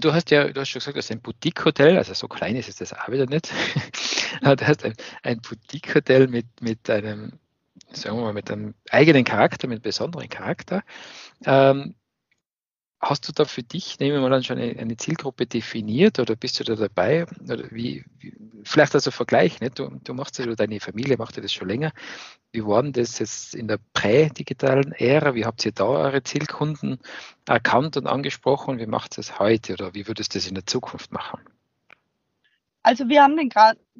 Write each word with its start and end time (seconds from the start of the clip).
Du 0.00 0.12
hast 0.12 0.30
ja, 0.30 0.48
du 0.48 0.60
hast 0.60 0.68
schon 0.68 0.80
gesagt, 0.80 0.96
das 0.96 1.06
ist 1.06 1.12
ein 1.12 1.20
Boutique-Hotel, 1.20 1.98
also 1.98 2.14
so 2.14 2.28
klein 2.28 2.56
ist 2.56 2.68
es 2.68 2.76
das 2.76 2.94
auch 2.94 3.08
wieder 3.08 3.26
nicht. 3.26 3.52
du 4.42 4.66
hast 4.66 4.84
ein, 4.84 4.94
ein 5.22 5.40
Boutique-Hotel 5.40 6.28
mit, 6.28 6.46
mit 6.60 6.88
einem, 6.88 7.38
sagen 7.92 8.16
wir 8.16 8.22
mal, 8.24 8.32
mit 8.32 8.50
einem 8.50 8.74
eigenen 8.90 9.24
Charakter, 9.24 9.68
mit 9.68 9.76
einem 9.76 9.82
besonderen 9.82 10.28
Charakter. 10.28 10.82
Ähm, 11.44 11.94
Hast 13.04 13.26
du 13.26 13.32
da 13.32 13.44
für 13.44 13.64
dich, 13.64 13.98
nehmen 13.98 14.14
wir 14.14 14.20
mal 14.20 14.32
an, 14.32 14.44
schon 14.44 14.58
eine, 14.58 14.78
eine, 14.78 14.96
Zielgruppe 14.96 15.44
definiert 15.44 16.20
oder 16.20 16.36
bist 16.36 16.60
du 16.60 16.64
da 16.64 16.76
dabei? 16.76 17.26
Oder 17.42 17.68
wie, 17.72 18.04
wie 18.20 18.32
vielleicht 18.62 18.94
also 18.94 19.10
Vergleich, 19.10 19.60
nicht? 19.60 19.76
Du, 19.76 19.90
du 20.04 20.14
machst 20.14 20.38
das 20.38 20.46
oder 20.46 20.54
deine 20.54 20.78
Familie 20.78 21.16
macht 21.16 21.36
das 21.36 21.52
schon 21.52 21.68
länger. 21.68 21.90
Wie 22.52 22.64
war 22.64 22.80
denn 22.80 22.92
das 22.92 23.18
jetzt 23.18 23.56
in 23.56 23.66
der 23.66 23.80
prä-digitalen 23.92 24.92
Ära? 24.92 25.34
Wie 25.34 25.44
habt 25.44 25.64
ihr 25.64 25.72
da 25.72 25.84
eure 25.84 26.22
Zielkunden 26.22 27.00
erkannt 27.48 27.96
und 27.96 28.06
angesprochen? 28.06 28.78
Wie 28.78 28.86
macht 28.86 29.18
es 29.18 29.40
heute 29.40 29.72
oder 29.72 29.94
wie 29.94 30.06
würdest 30.06 30.34
du 30.34 30.38
das 30.38 30.46
in 30.46 30.54
der 30.54 30.66
Zukunft 30.66 31.10
machen? 31.10 31.40
Also 32.84 33.08
wir 33.08 33.22
haben 33.22 33.36
den 33.36 33.48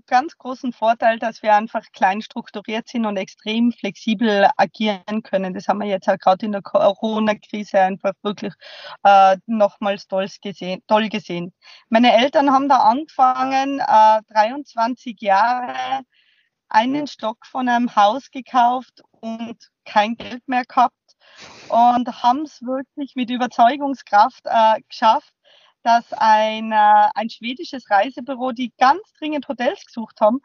ganz 0.06 0.36
großen 0.38 0.72
Vorteil, 0.72 1.18
dass 1.18 1.42
wir 1.42 1.54
einfach 1.54 1.84
klein 1.92 2.22
strukturiert 2.22 2.88
sind 2.88 3.06
und 3.06 3.16
extrem 3.16 3.72
flexibel 3.72 4.48
agieren 4.56 5.22
können. 5.22 5.54
Das 5.54 5.68
haben 5.68 5.80
wir 5.80 5.88
jetzt 5.88 6.08
auch 6.08 6.18
gerade 6.18 6.46
in 6.46 6.52
der 6.52 6.62
Corona-Krise 6.62 7.80
einfach 7.80 8.12
wirklich 8.22 8.54
äh, 9.04 9.36
nochmals 9.46 10.06
toll 10.06 10.28
gesehen, 10.42 10.82
toll 10.86 11.08
gesehen. 11.08 11.52
Meine 11.88 12.16
Eltern 12.16 12.50
haben 12.52 12.68
da 12.68 12.78
angefangen, 12.78 13.80
äh, 13.80 14.20
23 14.32 15.20
Jahre 15.20 16.02
einen 16.68 17.06
Stock 17.06 17.44
von 17.46 17.68
einem 17.68 17.94
Haus 17.96 18.30
gekauft 18.30 19.02
und 19.20 19.56
kein 19.84 20.16
Geld 20.16 20.42
mehr 20.46 20.64
gehabt 20.64 20.94
und 21.68 22.22
haben 22.22 22.42
es 22.42 22.62
wirklich 22.62 23.14
mit 23.14 23.30
Überzeugungskraft 23.30 24.42
äh, 24.46 24.80
geschafft, 24.88 25.32
dass 25.82 26.12
ein, 26.12 26.72
äh, 26.72 27.08
ein 27.14 27.30
schwedisches 27.30 27.90
Reisebüro, 27.90 28.52
die 28.52 28.72
ganz 28.78 29.00
dringend 29.18 29.48
Hotels 29.48 29.84
gesucht 29.84 30.20
haben, 30.20 30.40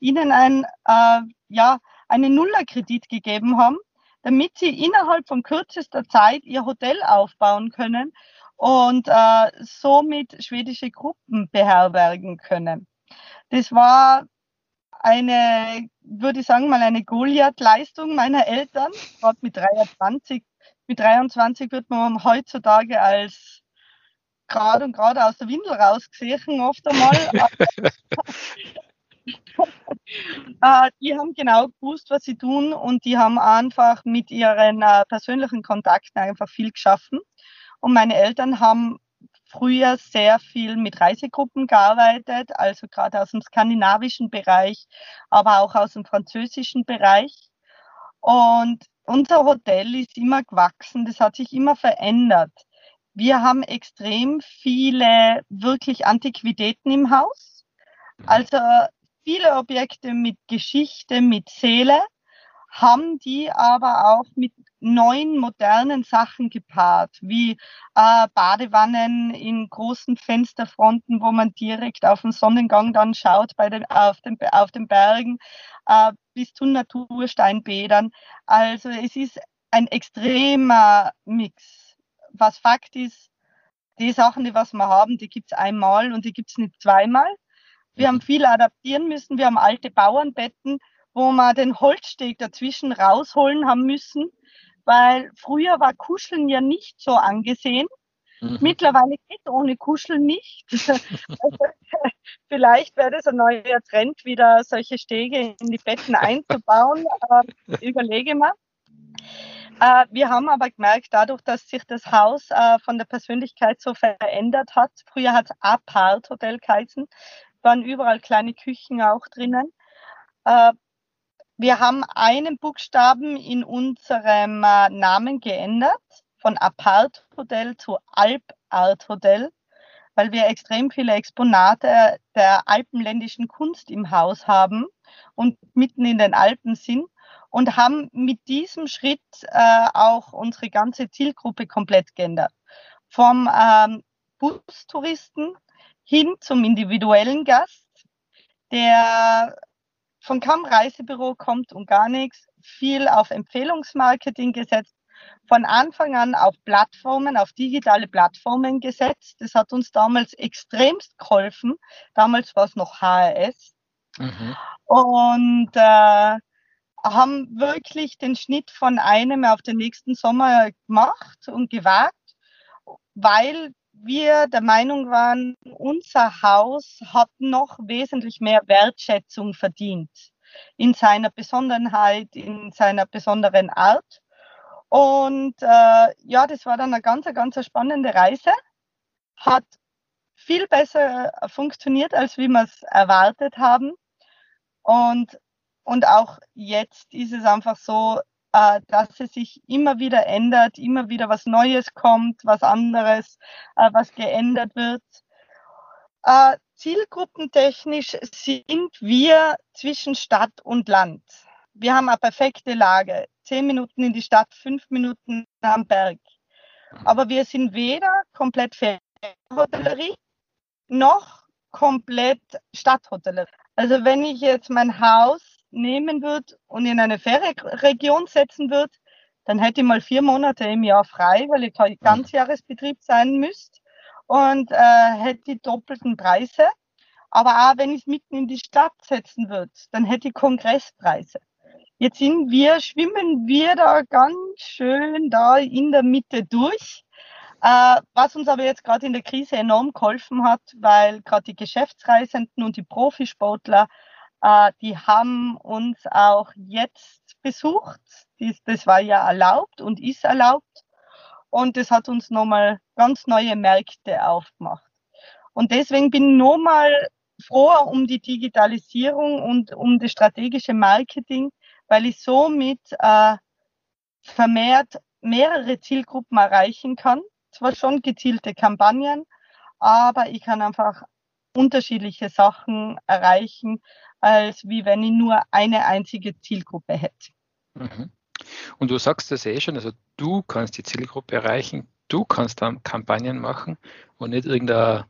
ihnen 0.00 0.32
ein, 0.32 0.64
äh, 0.86 1.20
ja, 1.48 1.78
einen 2.08 2.34
Nullerkredit 2.34 3.08
gegeben 3.08 3.58
haben, 3.58 3.78
damit 4.22 4.58
sie 4.58 4.84
innerhalb 4.84 5.26
von 5.26 5.42
kürzester 5.42 6.04
Zeit 6.04 6.44
ihr 6.44 6.64
Hotel 6.64 7.02
aufbauen 7.02 7.70
können 7.70 8.12
und 8.56 9.08
äh, 9.08 9.50
somit 9.60 10.42
schwedische 10.44 10.90
Gruppen 10.90 11.48
beherbergen 11.50 12.38
können. 12.38 12.86
Das 13.50 13.72
war 13.72 14.24
eine, 15.00 15.88
würde 16.00 16.40
ich 16.40 16.46
sagen, 16.46 16.68
mal 16.68 16.80
eine 16.82 17.04
Goliath-Leistung 17.04 18.14
meiner 18.14 18.46
Eltern, 18.46 18.90
gerade 19.20 19.38
mit 19.42 19.56
23. 19.56 20.42
Mit 20.86 20.98
23 20.98 21.70
wird 21.72 21.90
man 21.90 22.24
heutzutage 22.24 23.00
als 23.00 23.63
gerade 24.48 24.84
und 24.84 24.92
gerade 24.92 25.24
aus 25.24 25.36
der 25.36 25.48
Windel 25.48 25.72
rausgesehen, 25.72 26.60
oft 26.60 26.86
einmal. 26.86 27.12
äh, 29.26 30.90
die 31.00 31.16
haben 31.16 31.34
genau 31.34 31.68
gewusst, 31.68 32.10
was 32.10 32.24
sie 32.24 32.36
tun 32.36 32.72
und 32.72 33.04
die 33.04 33.16
haben 33.18 33.38
einfach 33.38 34.02
mit 34.04 34.30
ihren 34.30 34.82
äh, 34.82 35.04
persönlichen 35.08 35.62
Kontakten 35.62 36.20
einfach 36.20 36.48
viel 36.48 36.70
geschaffen. 36.70 37.20
Und 37.80 37.92
meine 37.92 38.14
Eltern 38.14 38.60
haben 38.60 38.98
früher 39.46 39.96
sehr 39.98 40.38
viel 40.38 40.76
mit 40.76 41.00
Reisegruppen 41.00 41.66
gearbeitet, 41.66 42.50
also 42.54 42.86
gerade 42.88 43.20
aus 43.20 43.30
dem 43.30 43.42
skandinavischen 43.42 44.30
Bereich, 44.30 44.86
aber 45.30 45.60
auch 45.60 45.74
aus 45.74 45.92
dem 45.92 46.04
französischen 46.04 46.84
Bereich. 46.84 47.50
Und 48.20 48.84
unser 49.04 49.44
Hotel 49.44 49.94
ist 49.94 50.16
immer 50.16 50.42
gewachsen, 50.42 51.04
das 51.04 51.20
hat 51.20 51.36
sich 51.36 51.52
immer 51.52 51.76
verändert. 51.76 52.52
Wir 53.14 53.42
haben 53.42 53.62
extrem 53.62 54.40
viele 54.40 55.42
wirklich 55.48 56.06
Antiquitäten 56.06 56.90
im 56.90 57.10
Haus. 57.10 57.64
Mhm. 58.18 58.28
Also 58.28 58.58
viele 59.24 59.56
Objekte 59.56 60.12
mit 60.12 60.36
Geschichte, 60.48 61.20
mit 61.20 61.48
Seele, 61.48 62.00
haben 62.70 63.20
die 63.20 63.52
aber 63.52 64.16
auch 64.16 64.24
mit 64.34 64.52
neuen 64.80 65.38
modernen 65.38 66.02
Sachen 66.02 66.50
gepaart, 66.50 67.16
wie 67.20 67.52
äh, 67.94 68.26
Badewannen 68.34 69.32
in 69.32 69.68
großen 69.70 70.16
Fensterfronten, 70.16 71.20
wo 71.20 71.30
man 71.30 71.54
direkt 71.54 72.04
auf 72.04 72.22
den 72.22 72.32
Sonnengang 72.32 72.92
dann 72.92 73.14
schaut 73.14 73.52
bei 73.56 73.70
den, 73.70 73.84
auf, 73.86 74.20
den, 74.22 74.36
auf 74.50 74.72
den 74.72 74.88
Bergen, 74.88 75.38
äh, 75.86 76.12
bis 76.34 76.52
zu 76.52 76.64
Natursteinbädern. 76.64 78.10
Also 78.44 78.88
es 78.88 79.14
ist 79.14 79.38
ein 79.70 79.86
extremer 79.86 81.12
Mix 81.24 81.83
was 82.34 82.58
Fakt 82.58 82.96
ist, 82.96 83.30
die 83.98 84.12
Sachen, 84.12 84.44
die 84.44 84.54
was 84.54 84.72
wir 84.72 84.88
haben, 84.88 85.18
die 85.18 85.28
gibt's 85.28 85.52
einmal 85.52 86.12
und 86.12 86.24
die 86.24 86.32
gibt's 86.32 86.58
nicht 86.58 86.80
zweimal. 86.80 87.32
Wir 87.94 88.08
haben 88.08 88.16
mhm. 88.16 88.22
viel 88.22 88.44
adaptieren 88.44 89.08
müssen. 89.08 89.38
Wir 89.38 89.46
haben 89.46 89.58
alte 89.58 89.90
Bauernbetten, 89.90 90.78
wo 91.12 91.30
wir 91.30 91.54
den 91.54 91.78
Holzsteg 91.78 92.38
dazwischen 92.38 92.92
rausholen 92.92 93.68
haben 93.68 93.82
müssen, 93.86 94.30
weil 94.84 95.30
früher 95.36 95.78
war 95.78 95.94
Kuscheln 95.94 96.48
ja 96.48 96.60
nicht 96.60 97.00
so 97.00 97.12
angesehen. 97.12 97.86
Mhm. 98.40 98.58
Mittlerweile 98.60 99.16
geht 99.28 99.48
ohne 99.48 99.76
Kuscheln 99.76 100.26
nicht. 100.26 100.64
Vielleicht 102.48 102.96
wäre 102.96 103.12
das 103.12 103.26
ein 103.26 103.36
neuer 103.36 103.80
Trend, 103.88 104.24
wieder 104.24 104.64
solche 104.64 104.98
Stege 104.98 105.54
in 105.60 105.68
die 105.68 105.78
Betten 105.78 106.16
einzubauen. 106.16 107.06
Aber 107.20 107.42
überlege 107.80 108.34
mal. 108.34 108.52
Äh, 109.80 110.06
wir 110.10 110.28
haben 110.28 110.48
aber 110.48 110.70
gemerkt, 110.70 111.08
dadurch, 111.10 111.42
dass 111.42 111.68
sich 111.68 111.84
das 111.84 112.06
Haus 112.06 112.50
äh, 112.50 112.78
von 112.78 112.98
der 112.98 113.06
Persönlichkeit 113.06 113.80
so 113.80 113.94
verändert 113.94 114.76
hat, 114.76 114.92
früher 115.12 115.32
hat 115.32 115.46
es 115.50 115.56
Apart 115.60 116.30
Hotel 116.30 116.58
geheißen, 116.58 117.06
waren 117.62 117.82
überall 117.82 118.20
kleine 118.20 118.54
Küchen 118.54 119.02
auch 119.02 119.26
drinnen. 119.28 119.72
Äh, 120.44 120.72
wir 121.56 121.78
haben 121.80 122.04
einen 122.14 122.58
Buchstaben 122.58 123.36
in 123.36 123.62
unserem 123.62 124.60
Namen 124.60 125.40
geändert, 125.40 126.02
von 126.38 126.58
Apart 126.58 127.26
Hotel 127.36 127.76
zu 127.76 127.98
Alp 128.06 128.42
Art 128.70 129.08
Hotel, 129.08 129.50
weil 130.16 130.32
wir 130.32 130.46
extrem 130.48 130.90
viele 130.90 131.14
Exponate 131.14 132.18
der 132.34 132.68
alpenländischen 132.68 133.46
Kunst 133.48 133.90
im 133.90 134.10
Haus 134.10 134.48
haben 134.48 134.86
und 135.36 135.56
mitten 135.74 136.04
in 136.04 136.18
den 136.18 136.34
Alpen 136.34 136.74
sind 136.74 137.06
und 137.54 137.76
haben 137.76 138.08
mit 138.10 138.48
diesem 138.48 138.88
Schritt 138.88 139.22
äh, 139.42 139.86
auch 139.94 140.32
unsere 140.32 140.70
ganze 140.70 141.08
Zielgruppe 141.08 141.68
komplett 141.68 142.16
geändert. 142.16 142.52
Vom 143.08 143.48
ähm, 143.48 144.02
Bustouristen 144.40 145.54
hin 146.02 146.34
zum 146.40 146.64
individuellen 146.64 147.44
Gast, 147.44 147.86
der 148.72 149.54
von 150.18 150.40
kaum 150.40 150.64
Reisebüro 150.64 151.36
kommt 151.36 151.72
und 151.72 151.86
gar 151.86 152.08
nichts, 152.08 152.44
viel 152.60 153.06
auf 153.06 153.30
Empfehlungsmarketing 153.30 154.52
gesetzt, 154.52 154.96
von 155.46 155.64
Anfang 155.64 156.16
an 156.16 156.34
auf 156.34 156.56
Plattformen, 156.64 157.36
auf 157.36 157.52
digitale 157.52 158.08
Plattformen 158.08 158.80
gesetzt. 158.80 159.36
Das 159.38 159.54
hat 159.54 159.72
uns 159.72 159.92
damals 159.92 160.32
extremst 160.32 161.16
geholfen. 161.18 161.76
Damals 162.14 162.56
war 162.56 162.64
es 162.64 162.74
noch 162.74 163.00
HRS. 163.00 163.76
Mhm. 164.18 164.56
Und 164.86 165.70
äh, 165.74 166.38
haben 167.04 167.48
wirklich 167.58 168.16
den 168.18 168.34
Schnitt 168.34 168.70
von 168.70 168.98
einem 168.98 169.44
auf 169.44 169.62
den 169.62 169.76
nächsten 169.76 170.14
Sommer 170.14 170.70
gemacht 170.86 171.48
und 171.48 171.70
gewagt, 171.70 172.14
weil 173.14 173.72
wir 173.92 174.46
der 174.48 174.62
Meinung 174.62 175.10
waren, 175.10 175.54
unser 175.62 176.42
Haus 176.42 177.00
hat 177.06 177.30
noch 177.38 177.78
wesentlich 177.80 178.40
mehr 178.40 178.62
Wertschätzung 178.66 179.54
verdient 179.54 180.10
in 180.76 180.94
seiner 180.94 181.30
Besonderheit, 181.30 182.34
in 182.34 182.72
seiner 182.72 183.06
besonderen 183.06 183.70
Art. 183.70 184.20
Und 184.88 185.54
äh, 185.60 186.14
ja, 186.18 186.46
das 186.46 186.66
war 186.66 186.76
dann 186.76 186.92
eine 186.92 187.02
ganz, 187.02 187.26
ganz 187.26 187.64
spannende 187.64 188.14
Reise. 188.14 188.52
Hat 189.36 189.64
viel 190.34 190.66
besser 190.68 191.32
funktioniert, 191.48 192.14
als 192.14 192.36
wie 192.38 192.48
wir 192.48 192.64
es 192.64 192.82
erwartet 192.82 193.56
haben. 193.58 193.92
Und 194.82 195.38
und 195.84 196.06
auch 196.06 196.38
jetzt 196.54 197.12
ist 197.12 197.32
es 197.32 197.44
einfach 197.44 197.76
so, 197.76 198.20
äh, 198.52 198.80
dass 198.88 199.20
es 199.20 199.32
sich 199.32 199.60
immer 199.68 199.98
wieder 199.98 200.26
ändert, 200.26 200.78
immer 200.78 201.08
wieder 201.08 201.28
was 201.28 201.46
Neues 201.46 201.92
kommt, 201.94 202.40
was 202.44 202.62
anderes, 202.62 203.38
äh, 203.76 203.90
was 203.92 204.12
geändert 204.14 204.74
wird. 204.74 205.02
Äh, 206.22 206.56
zielgruppentechnisch 206.74 208.16
sind 208.32 208.90
wir 209.00 209.56
zwischen 209.74 210.14
Stadt 210.14 210.60
und 210.62 210.88
Land. 210.88 211.22
Wir 211.74 211.94
haben 211.94 212.08
eine 212.08 212.18
perfekte 212.18 212.74
Lage. 212.74 213.26
Zehn 213.42 213.66
Minuten 213.66 214.04
in 214.04 214.12
die 214.12 214.22
Stadt, 214.22 214.54
fünf 214.54 214.88
Minuten 214.88 215.46
am 215.60 215.86
Berg. 215.86 216.18
Aber 217.04 217.28
wir 217.28 217.44
sind 217.44 217.74
weder 217.74 218.22
komplett 218.32 218.74
Ferienhotellerie 218.74 220.14
noch 220.88 221.42
komplett 221.72 222.40
Stadthotellerie. 222.72 223.50
Also 223.76 224.04
wenn 224.04 224.22
ich 224.24 224.40
jetzt 224.40 224.70
mein 224.70 225.00
Haus 225.00 225.42
nehmen 225.74 226.22
würde 226.22 226.56
und 226.66 226.86
in 226.86 227.00
eine 227.00 227.18
Ferienregion 227.18 228.26
setzen 228.26 228.70
würde, 228.70 228.92
dann 229.44 229.58
hätte 229.58 229.80
ich 229.82 229.86
mal 229.86 230.00
vier 230.00 230.22
Monate 230.22 230.64
im 230.64 230.82
Jahr 230.82 231.04
frei, 231.04 231.46
weil 231.50 231.64
ich 231.64 231.74
halt 231.78 232.00
Ganzjahresbetrieb 232.00 232.98
sein 233.00 233.38
müsste 233.38 233.80
und 234.26 234.70
äh, 234.70 235.12
hätte 235.18 235.42
die 235.46 235.60
doppelten 235.60 236.16
Preise. 236.16 236.68
Aber 237.30 237.50
auch 237.50 237.76
wenn 237.76 237.90
ich 237.90 238.02
es 238.02 238.06
mitten 238.06 238.36
in 238.36 238.46
die 238.46 238.58
Stadt 238.58 238.92
setzen 239.02 239.50
würde, 239.50 239.72
dann 239.90 240.04
hätte 240.04 240.28
ich 240.28 240.34
Kongresspreise. 240.34 241.40
Jetzt 241.98 242.18
sind 242.18 242.50
wir, 242.50 242.80
schwimmen 242.80 243.46
wir 243.46 243.76
da 243.76 244.02
ganz 244.02 244.36
schön 244.56 245.30
da 245.30 245.58
in 245.58 245.92
der 245.92 246.02
Mitte 246.02 246.44
durch. 246.44 247.04
Äh, 247.62 248.00
was 248.12 248.36
uns 248.36 248.46
aber 248.48 248.64
jetzt 248.64 248.84
gerade 248.84 249.06
in 249.06 249.12
der 249.12 249.22
Krise 249.22 249.56
enorm 249.56 249.92
geholfen 249.92 250.44
hat, 250.44 250.60
weil 250.76 251.22
gerade 251.22 251.44
die 251.44 251.56
Geschäftsreisenden 251.56 252.62
und 252.62 252.76
die 252.76 252.82
Profisportler, 252.82 253.86
äh, 254.44 254.72
die 254.82 254.96
haben 254.96 255.56
uns 255.56 255.98
auch 256.10 256.52
jetzt 256.54 257.34
besucht. 257.40 258.00
Dies, 258.38 258.62
das 258.64 258.86
war 258.86 259.00
ja 259.00 259.26
erlaubt 259.26 259.80
und 259.80 259.98
ist 260.00 260.22
erlaubt. 260.24 260.84
Und 261.48 261.76
das 261.78 261.90
hat 261.90 262.08
uns 262.08 262.30
nochmal 262.30 262.78
ganz 262.94 263.26
neue 263.26 263.56
Märkte 263.56 264.22
aufgemacht. 264.26 264.84
Und 265.54 265.72
deswegen 265.72 266.10
bin 266.10 266.30
ich 266.30 266.36
nochmal 266.36 267.08
froher 267.42 267.86
um 267.86 268.06
die 268.06 268.20
Digitalisierung 268.20 269.42
und 269.42 269.72
um 269.72 269.98
das 269.98 270.12
strategische 270.12 270.74
Marketing, 270.74 271.50
weil 271.88 272.04
ich 272.04 272.20
somit 272.20 272.80
äh, 272.98 273.36
vermehrt 274.20 274.98
mehrere 275.22 275.80
Zielgruppen 275.80 276.36
erreichen 276.36 276.96
kann. 276.96 277.22
Zwar 277.50 277.74
schon 277.74 278.02
gezielte 278.02 278.52
Kampagnen, 278.52 279.24
aber 279.78 280.28
ich 280.28 280.42
kann 280.42 280.60
einfach 280.60 281.02
unterschiedliche 281.56 282.28
Sachen 282.28 282.98
erreichen, 283.06 283.82
als 284.20 284.66
wie 284.68 284.84
wenn 284.84 285.02
ich 285.02 285.12
nur 285.12 285.40
eine 285.50 285.86
einzige 285.86 286.38
Zielgruppe 286.40 286.94
hätte. 286.94 287.32
Mhm. 287.74 288.10
Und 288.78 288.90
du 288.90 288.98
sagst 288.98 289.30
das 289.30 289.46
eh 289.46 289.60
schon, 289.60 289.76
also 289.76 289.92
du 290.16 290.42
kannst 290.42 290.76
die 290.76 290.82
Zielgruppe 290.82 291.36
erreichen, 291.36 291.88
du 292.08 292.24
kannst 292.24 292.62
dann 292.62 292.82
Kampagnen 292.82 293.38
machen 293.38 293.78
und 294.18 294.30
nicht 294.30 294.46
irgendein 294.46 295.04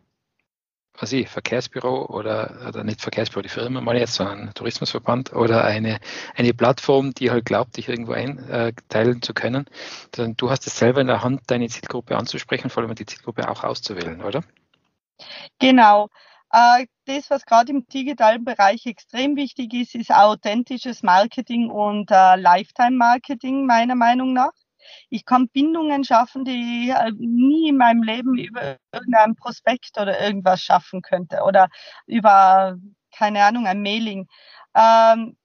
was 0.99 1.12
ich, 1.12 1.29
Verkehrsbüro 1.29 2.06
oder, 2.06 2.69
oder 2.69 2.85
nicht 2.85 3.00
Verkehrsbüro, 3.00 3.43
die 3.43 3.49
Firma 3.49 3.81
mal 3.81 3.97
jetzt, 3.97 4.14
so 4.14 4.25
ein 4.25 4.52
Tourismusverband 4.55 5.32
oder 5.32 5.64
eine, 5.64 5.99
eine 6.37 6.55
Plattform, 6.55 7.12
die 7.14 7.31
halt 7.31 7.44
glaubt, 7.44 7.76
dich 7.76 7.88
irgendwo 7.88 8.12
einteilen 8.12 9.20
zu 9.20 9.35
können. 9.35 9.67
Dann, 10.12 10.37
du 10.37 10.50
hast 10.50 10.67
es 10.67 10.79
selber 10.79 11.00
in 11.00 11.08
der 11.08 11.23
Hand, 11.23 11.43
deine 11.49 11.69
Zielgruppe 11.69 12.17
anzusprechen, 12.17 12.70
vor 12.70 12.82
allem 12.82 12.94
die 12.94 13.06
Zielgruppe 13.06 13.49
auch 13.49 13.64
auszuwählen, 13.64 14.23
oder? 14.23 14.44
Genau. 15.58 16.11
Äh, 16.54 16.86
das, 17.06 17.30
was 17.30 17.44
gerade 17.46 17.72
im 17.72 17.84
digitalen 17.88 18.44
Bereich 18.44 18.86
extrem 18.86 19.34
wichtig 19.34 19.74
ist, 19.74 19.96
ist 19.96 20.12
authentisches 20.12 21.02
Marketing 21.02 21.68
und 21.68 22.12
äh, 22.12 22.36
Lifetime-Marketing 22.36 23.66
meiner 23.66 23.96
Meinung 23.96 24.32
nach. 24.32 24.52
Ich 25.10 25.24
kann 25.24 25.48
Bindungen 25.48 26.04
schaffen, 26.04 26.44
die 26.44 26.86
ich 26.86 26.90
äh, 26.94 27.10
nie 27.18 27.70
in 27.70 27.76
meinem 27.76 28.04
Leben 28.04 28.38
über 28.38 28.76
irgendein 28.92 29.34
Prospekt 29.34 29.98
oder 30.00 30.20
irgendwas 30.20 30.60
schaffen 30.60 31.02
könnte 31.02 31.42
oder 31.42 31.68
über, 32.06 32.76
keine 33.16 33.42
Ahnung, 33.44 33.66
ein 33.66 33.82
Mailing. 33.82 34.28
Ähm, 34.76 35.36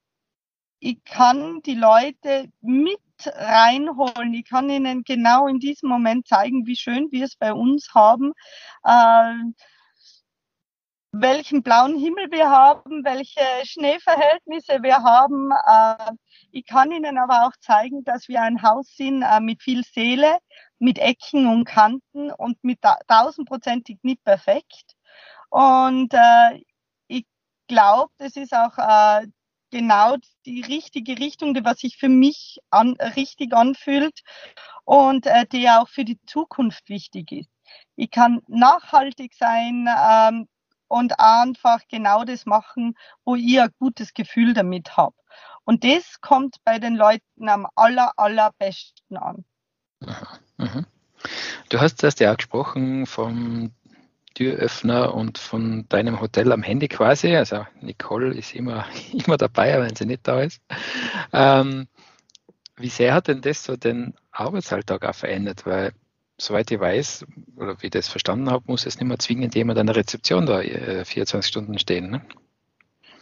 ich 0.78 1.02
kann 1.04 1.60
die 1.62 1.74
Leute 1.74 2.50
mit 2.60 3.00
reinholen. 3.26 4.32
Ich 4.34 4.48
kann 4.48 4.70
ihnen 4.70 5.02
genau 5.04 5.48
in 5.48 5.58
diesem 5.58 5.88
Moment 5.88 6.28
zeigen, 6.28 6.66
wie 6.66 6.76
schön 6.76 7.08
wir 7.10 7.24
es 7.24 7.36
bei 7.36 7.52
uns 7.52 7.92
haben. 7.94 8.32
Äh, 8.84 9.34
welchen 11.12 11.62
blauen 11.62 11.98
Himmel 11.98 12.30
wir 12.30 12.50
haben, 12.50 13.04
welche 13.04 13.40
Schneeverhältnisse 13.64 14.82
wir 14.82 15.02
haben. 15.02 15.50
Äh, 15.66 16.12
ich 16.52 16.66
kann 16.66 16.92
Ihnen 16.92 17.18
aber 17.18 17.46
auch 17.46 17.52
zeigen, 17.60 18.04
dass 18.04 18.28
wir 18.28 18.42
ein 18.42 18.62
Haus 18.62 18.94
sind 18.96 19.22
äh, 19.22 19.40
mit 19.40 19.62
viel 19.62 19.82
Seele, 19.84 20.38
mit 20.78 20.98
Ecken 20.98 21.46
und 21.46 21.64
Kanten 21.64 22.30
und 22.30 22.62
mit 22.62 22.78
tausendprozentig 23.08 23.98
nicht 24.02 24.22
perfekt. 24.24 24.94
Und 25.48 26.14
äh, 26.14 26.62
ich 27.08 27.26
glaube, 27.66 28.12
das 28.18 28.36
ist 28.36 28.54
auch 28.54 28.76
genau 29.70 30.16
die 30.46 30.62
richtige 30.62 31.18
Richtung, 31.18 31.54
die 31.54 31.64
was 31.64 31.78
sich 31.80 31.96
für 31.96 32.08
mich 32.08 32.58
an, 32.70 32.94
richtig 33.16 33.52
anfühlt 33.52 34.20
und 34.84 35.26
die 35.52 35.68
auch 35.70 35.88
für 35.88 36.04
die 36.04 36.20
Zukunft 36.26 36.88
wichtig 36.88 37.30
ist. 37.32 37.50
Ich 37.94 38.10
kann 38.10 38.40
nachhaltig 38.48 39.34
sein, 39.34 39.88
ähm, 39.88 40.48
und 40.90 41.20
einfach 41.20 41.80
genau 41.88 42.24
das 42.24 42.46
machen, 42.46 42.96
wo 43.24 43.36
ihr 43.36 43.64
ein 43.64 43.74
gutes 43.78 44.12
Gefühl 44.12 44.54
damit 44.54 44.96
habt. 44.96 45.18
Und 45.64 45.84
das 45.84 46.20
kommt 46.20 46.56
bei 46.64 46.78
den 46.80 46.96
Leuten 46.96 47.48
am 47.48 47.68
aller, 47.76 48.12
allerbesten 48.16 49.16
an. 49.16 49.44
Mhm. 50.56 50.86
Du 51.68 51.80
hast 51.80 52.02
erst 52.02 52.18
ja 52.18 52.32
auch 52.32 52.36
gesprochen 52.36 53.06
vom 53.06 53.70
Türöffner 54.34 55.14
und 55.14 55.38
von 55.38 55.88
deinem 55.88 56.20
Hotel 56.20 56.50
am 56.50 56.64
Handy 56.64 56.88
quasi. 56.88 57.36
Also 57.36 57.64
Nicole 57.80 58.34
ist 58.34 58.54
immer, 58.54 58.84
immer 59.12 59.36
dabei, 59.36 59.80
wenn 59.80 59.94
sie 59.94 60.06
nicht 60.06 60.26
da 60.26 60.40
ist. 60.40 60.60
Ähm, 61.32 61.86
wie 62.76 62.88
sehr 62.88 63.14
hat 63.14 63.28
denn 63.28 63.42
das 63.42 63.62
so 63.62 63.76
den 63.76 64.14
Arbeitsalltag 64.32 65.04
auch 65.04 65.14
verändert? 65.14 65.66
Weil 65.66 65.92
soweit 66.40 66.70
ich 66.70 66.80
weiß, 66.80 67.26
oder 67.56 67.80
wie 67.80 67.86
ich 67.86 67.90
das 67.90 68.08
verstanden 68.08 68.50
habe, 68.50 68.64
muss 68.66 68.86
es 68.86 68.96
nicht 68.96 69.06
mehr 69.06 69.18
zwingend 69.18 69.54
jemand 69.54 69.78
an 69.78 69.86
der 69.86 69.96
Rezeption 69.96 70.46
da 70.46 70.60
24 70.60 71.34
äh, 71.34 71.42
Stunden 71.42 71.78
stehen. 71.78 72.10
Ne? 72.10 72.22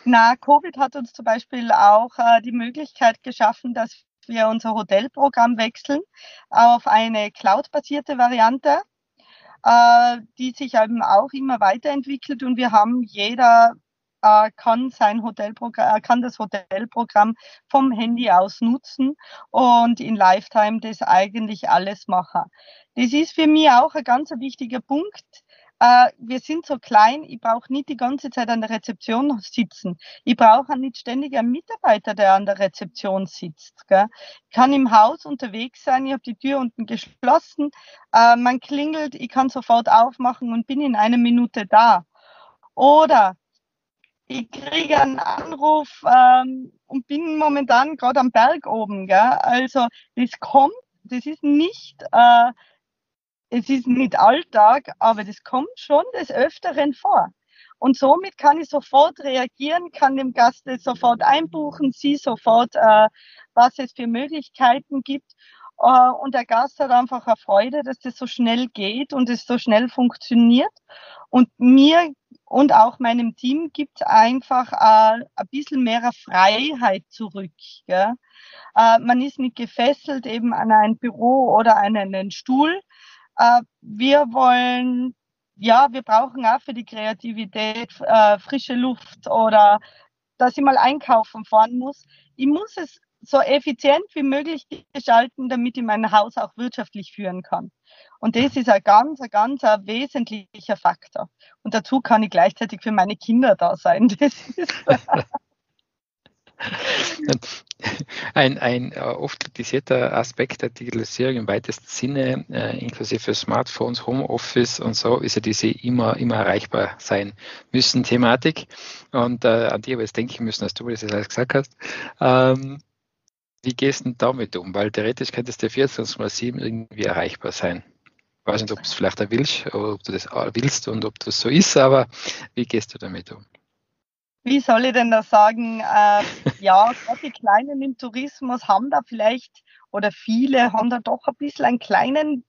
Na, 0.05 0.37
Covid 0.37 0.77
hat 0.79 0.97
uns 0.97 1.13
zum 1.13 1.25
Beispiel 1.25 1.71
auch 1.73 2.11
äh, 2.19 2.41
die 2.43 2.53
Möglichkeit 2.53 3.23
geschaffen, 3.23 3.75
dass 3.75 4.05
wir 4.27 4.49
unser 4.49 4.73
Hotelprogramm 4.73 5.59
wechseln 5.59 6.01
auf 6.51 6.87
eine 6.87 7.31
Cloud-basierte 7.31 8.19
Variante, 8.19 8.83
äh, 9.65 10.19
die 10.39 10.53
sich 10.53 10.75
eben 10.75 11.03
auch 11.03 11.31
immer 11.33 11.61
weiterentwickelt 11.61 12.43
und 12.43 12.57
wir 12.57 12.71
haben 12.73 13.03
jeder 13.03 13.75
äh, 14.23 14.51
kann 14.57 14.91
sein 14.91 15.23
Hotelprogramm, 15.23 15.97
äh, 15.97 16.01
kann 16.01 16.23
das 16.23 16.39
Hotelprogramm 16.39 17.35
vom 17.69 17.93
Handy 17.93 18.31
aus 18.31 18.61
nutzen 18.61 19.17
und 19.51 20.01
in 20.01 20.17
Lifetime 20.17 20.81
das 20.81 21.03
eigentlich 21.03 21.69
alles 21.69 22.09
machen. 22.09 22.43
Das 22.95 23.13
ist 23.13 23.33
für 23.33 23.47
mich 23.47 23.71
auch 23.71 23.95
ein 23.95 24.05
ganz 24.05 24.31
wichtiger 24.31 24.81
Punkt. 24.81 25.45
Uh, 25.81 26.11
wir 26.19 26.41
sind 26.41 26.67
so 26.67 26.77
klein, 26.81 27.23
ich 27.23 27.39
brauche 27.41 27.73
nicht 27.73 27.89
die 27.89 27.97
ganze 27.97 28.31
Zeit 28.31 28.49
an 28.49 28.61
der 28.61 28.71
Rezeption 28.71 29.39
sitzen. 29.41 29.97
Ich 30.25 30.35
brauche 30.35 30.77
nicht 30.77 30.97
ständig 30.97 31.39
einen 31.39 31.53
Mitarbeiter, 31.53 32.15
der 32.15 32.35
an 32.35 32.47
der 32.47 32.59
Rezeption 32.59 33.27
sitzt. 33.27 33.87
Gell? 33.87 34.07
Ich 34.49 34.57
kann 34.57 34.73
im 34.73 34.91
Haus 34.91 35.25
unterwegs 35.25 35.85
sein, 35.85 36.05
ich 36.07 36.15
habe 36.15 36.23
die 36.23 36.35
Tür 36.35 36.59
unten 36.59 36.85
geschlossen, 36.85 37.71
uh, 38.13 38.35
man 38.37 38.59
klingelt, 38.59 39.15
ich 39.15 39.29
kann 39.29 39.51
sofort 39.51 39.89
aufmachen 39.89 40.53
und 40.53 40.67
bin 40.67 40.81
in 40.81 40.97
einer 40.97 41.17
Minute 41.17 41.65
da. 41.65 42.05
Oder 42.75 43.37
ich 44.29 44.51
kriege 44.51 45.01
einen 45.01 45.19
Anruf 45.19 46.03
ähm, 46.07 46.73
und 46.87 47.07
bin 47.07 47.39
momentan 47.39 47.97
gerade 47.97 48.21
am 48.21 48.31
Berg 48.31 48.67
oben. 48.67 49.07
Gell? 49.07 49.19
Also 49.19 49.87
das 50.17 50.31
kommt, 50.39 50.75
das 51.03 51.25
ist 51.27 51.43
nicht, 51.43 52.03
äh, 52.13 52.53
es 53.51 53.69
ist 53.71 53.87
nicht 53.87 54.19
Alltag, 54.19 54.93
aber 54.99 55.25
das 55.25 55.43
kommt 55.43 55.71
schon 55.77 56.05
des 56.19 56.31
Öfteren 56.31 56.93
vor. 56.93 57.29
Und 57.79 57.97
somit 57.97 58.37
kann 58.37 58.61
ich 58.61 58.69
sofort 58.69 59.19
reagieren, 59.21 59.91
kann 59.93 60.17
dem 60.17 60.33
Gast 60.33 60.65
sofort 60.81 61.23
einbuchen, 61.23 61.93
sie 61.93 62.17
sofort, 62.17 62.75
äh, 62.75 63.09
was 63.55 63.79
es 63.79 63.93
für 63.93 64.07
Möglichkeiten 64.07 65.03
gibt. 65.03 65.33
Uh, 65.81 66.11
und 66.21 66.35
der 66.35 66.45
Gast 66.45 66.81
hat 66.81 66.91
einfach 66.91 67.25
eine 67.29 67.37
Freude, 67.37 67.83
dass 67.85 68.01
das 68.01 68.17
so 68.17 68.27
schnell 68.27 68.67
geht 68.67 69.13
und 69.13 69.31
es 69.31 69.47
so 69.47 69.59
schnell 69.59 69.89
funktioniert. 69.89 70.73
Und 71.31 71.51
mir 71.57 72.13
und 72.49 72.73
auch 72.73 72.99
meinem 72.99 73.37
Team 73.37 73.71
gibt 73.73 74.07
einfach 74.07 74.73
äh, 74.73 75.23
ein 75.37 75.49
bisschen 75.51 75.83
mehr 75.83 76.11
Freiheit 76.13 77.05
zurück. 77.09 77.53
Gell? 77.87 78.15
Äh, 78.75 78.99
man 79.01 79.21
ist 79.21 79.39
nicht 79.39 79.57
gefesselt 79.57 80.27
eben 80.27 80.55
an 80.55 80.73
ein 80.73 80.97
Büro 80.97 81.55
oder 81.55 81.77
an 81.77 81.97
einen 81.97 82.31
Stuhl. 82.31 82.81
Äh, 83.37 83.61
wir 83.83 84.27
wollen, 84.33 85.15
ja, 85.57 85.89
wir 85.91 86.03
brauchen 86.03 86.47
auch 86.47 86.61
für 86.63 86.75
die 86.75 86.87
Kreativität 86.87 87.93
äh, 88.01 88.39
frische 88.39 88.75
Luft 88.75 89.29
oder 89.29 89.79
dass 90.39 90.57
ich 90.57 90.65
mal 90.65 90.79
einkaufen 90.79 91.45
fahren 91.45 91.79
muss. 91.79 92.07
Ich 92.37 92.47
muss 92.47 92.77
es 92.77 92.99
so 93.21 93.41
effizient 93.41 94.05
wie 94.15 94.23
möglich 94.23 94.67
gestalten, 94.93 95.49
damit 95.49 95.77
ich 95.77 95.83
mein 95.83 96.13
Haus 96.13 96.37
auch 96.37 96.57
wirtschaftlich 96.57 97.13
führen 97.13 97.43
kann. 97.43 97.71
Und 98.21 98.37
das 98.37 98.57
ist 98.57 98.69
ein 98.69 98.83
ganz, 98.83 99.21
ein 99.21 99.31
ganz 99.31 99.65
ein 99.65 99.87
wesentlicher 99.87 100.77
Faktor. 100.77 101.29
Und 101.63 101.75
dazu 101.75 102.01
kann 102.01 102.23
ich 102.23 102.31
gleichzeitig 102.31 102.83
für 102.83 102.93
meine 102.93 103.17
Kinder 103.17 103.57
da 103.57 103.77
sein. 103.77 104.09
ein, 108.35 108.59
ein 108.59 108.93
äh, 108.93 109.01
oft 109.01 109.41
kritisierter 109.41 110.13
Aspekt 110.13 110.63
der 110.63 110.71
Digitalisierung 110.71 111.37
im 111.37 111.49
weitesten 111.49 111.87
Sinne, 111.87 112.45
äh, 112.51 112.79
inklusive 112.79 113.35
Smartphones, 113.35 114.07
Homeoffice 114.07 114.81
und 114.81 114.95
so, 114.95 115.19
ist 115.19 115.37
ja 115.37 115.41
diese 115.41 115.69
immer, 115.69 116.17
immer 116.17 116.37
erreichbar 116.37 116.97
sein 116.99 117.35
müssen 117.71 118.03
Thematik. 118.03 118.67
Und 119.13 119.45
äh, 119.45 119.69
an 119.69 119.83
die 119.83 119.93
ich 119.93 119.99
jetzt 119.99 120.17
denken 120.17 120.45
müssen, 120.45 120.65
als 120.65 120.75
du 120.75 120.89
das 120.89 121.05
alles 121.05 121.29
gesagt 121.29 121.55
hast. 121.55 121.77
Ähm, 122.21 122.79
wie 123.63 123.75
gehst 123.75 124.07
du 124.07 124.15
damit 124.17 124.57
um? 124.57 124.75
Weil 124.75 124.91
theoretisch 124.91 125.33
könntest 125.33 125.63
du 125.63 125.71
24 125.71 126.19
mal 126.19 126.29
7 126.29 126.59
irgendwie 126.59 127.05
erreichbar 127.05 127.53
sein. 127.53 127.83
Ich 128.07 128.53
weiß 128.53 128.63
nicht, 128.63 128.73
ob 128.73 128.79
du 128.79 128.85
es 128.85 128.95
vielleicht 128.95 129.21
auch 129.21 129.31
willst, 129.31 129.67
oder 129.75 129.95
ob 129.95 130.03
du 130.03 130.13
das 130.13 130.27
willst 130.27 130.89
und 130.89 131.05
ob 131.05 131.19
das 131.19 131.41
so 131.41 131.49
ist, 131.49 131.77
aber 131.77 132.07
wie 132.55 132.65
gehst 132.65 132.95
du 132.95 132.99
damit 132.99 133.31
um? 133.33 133.45
Wie 134.45 134.61
soll 134.61 134.87
ich 134.87 134.93
denn 134.93 135.11
da 135.11 135.23
sagen? 135.23 135.81
Äh, 135.81 136.23
ja, 136.61 136.93
die 137.23 137.31
Kleinen 137.31 137.83
im 137.83 137.99
Tourismus 137.99 138.67
haben 138.67 138.91
da 138.91 139.01
vielleicht, 139.05 139.53
oder 139.91 140.11
viele 140.13 140.73
haben 140.73 140.89
da 140.89 141.01
doch 141.01 141.27
ein 141.27 141.35
bisschen 141.37 141.67
einen 141.67 141.79
kleinen 141.79 142.45